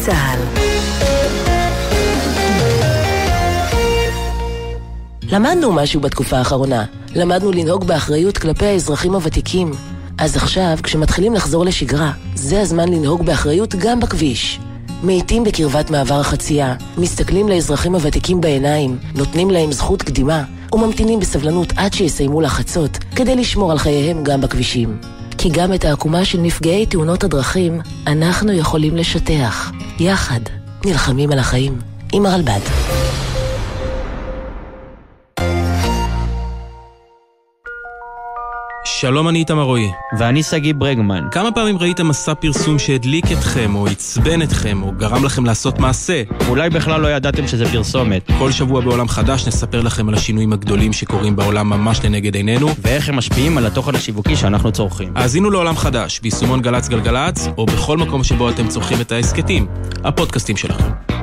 צה"ל. 0.00 0.40
למדנו 5.32 5.72
משהו 5.72 6.00
בתקופה 6.00 6.38
האחרונה. 6.38 6.84
למדנו 7.14 7.52
לנהוג 7.52 7.84
באחריות 7.84 8.38
כלפי 8.38 8.66
האזרחים 8.66 9.14
הוותיקים. 9.14 9.70
אז 10.18 10.36
עכשיו, 10.36 10.78
כשמתחילים 10.82 11.34
לחזור 11.34 11.64
לשגרה, 11.64 12.12
זה 12.34 12.60
הזמן 12.60 12.88
לנהוג 12.88 13.26
באחריות 13.26 13.74
גם 13.74 14.00
בכביש. 14.00 14.60
מאיטים 15.02 15.44
בקרבת 15.44 15.90
מעבר 15.90 16.20
החצייה, 16.20 16.74
מסתכלים 16.98 17.48
לאזרחים 17.48 17.94
הוותיקים 17.94 18.40
בעיניים, 18.40 18.98
נותנים 19.14 19.50
להם 19.50 19.72
זכות 19.72 20.02
קדימה, 20.02 20.44
וממתינים 20.72 21.20
בסבלנות 21.20 21.72
עד 21.76 21.92
שיסיימו 21.92 22.40
לחצות, 22.40 22.98
כדי 23.16 23.36
לשמור 23.36 23.72
על 23.72 23.78
חייהם 23.78 24.24
גם 24.24 24.40
בכבישים. 24.40 25.00
כי 25.42 25.48
גם 25.48 25.72
את 25.74 25.84
העקומה 25.84 26.24
של 26.24 26.40
נפגעי 26.40 26.86
תאונות 26.86 27.24
הדרכים, 27.24 27.80
אנחנו 28.06 28.52
יכולים 28.52 28.96
לשטח. 28.96 29.69
יחד, 30.00 30.40
נלחמים 30.84 31.32
על 31.32 31.38
החיים. 31.38 31.78
עם 32.12 32.26
הרלב"ד. 32.26 32.79
שלום, 39.00 39.28
אני 39.28 39.38
איתמר 39.38 39.62
רועי. 39.62 39.90
ואני 40.18 40.42
שגיא 40.42 40.74
ברגמן. 40.76 41.28
כמה 41.30 41.52
פעמים 41.52 41.78
ראיתם 41.78 42.08
מסע 42.08 42.34
פרסום 42.34 42.78
שהדליק 42.78 43.24
אתכם, 43.32 43.74
או 43.74 43.86
עצבן 43.86 44.42
אתכם, 44.42 44.82
או 44.82 44.92
גרם 44.92 45.24
לכם 45.24 45.44
לעשות 45.44 45.78
מעשה? 45.78 46.22
אולי 46.48 46.70
בכלל 46.70 47.00
לא 47.00 47.08
ידעתם 47.08 47.48
שזה 47.48 47.64
פרסומת. 47.72 48.30
כל 48.38 48.52
שבוע 48.52 48.80
בעולם 48.80 49.08
חדש 49.08 49.46
נספר 49.46 49.80
לכם 49.80 50.08
על 50.08 50.14
השינויים 50.14 50.52
הגדולים 50.52 50.92
שקורים 50.92 51.36
בעולם 51.36 51.68
ממש 51.70 52.04
לנגד 52.04 52.34
עינינו. 52.34 52.68
ואיך 52.78 53.08
הם 53.08 53.16
משפיעים 53.16 53.58
על 53.58 53.66
התוכן 53.66 53.94
השיווקי 53.94 54.36
שאנחנו 54.36 54.72
צורכים. 54.72 55.12
האזינו 55.16 55.50
לעולם 55.50 55.76
חדש, 55.76 56.20
ביישומון 56.20 56.62
גל"צ 56.62 56.88
גלגלצ, 56.88 57.48
או 57.58 57.66
בכל 57.66 57.98
מקום 57.98 58.24
שבו 58.24 58.50
אתם 58.50 58.68
צורכים 58.68 59.00
את 59.00 59.12
ההסכתים, 59.12 59.66
הפודקאסטים 60.04 60.56
שלכם. 60.56 61.19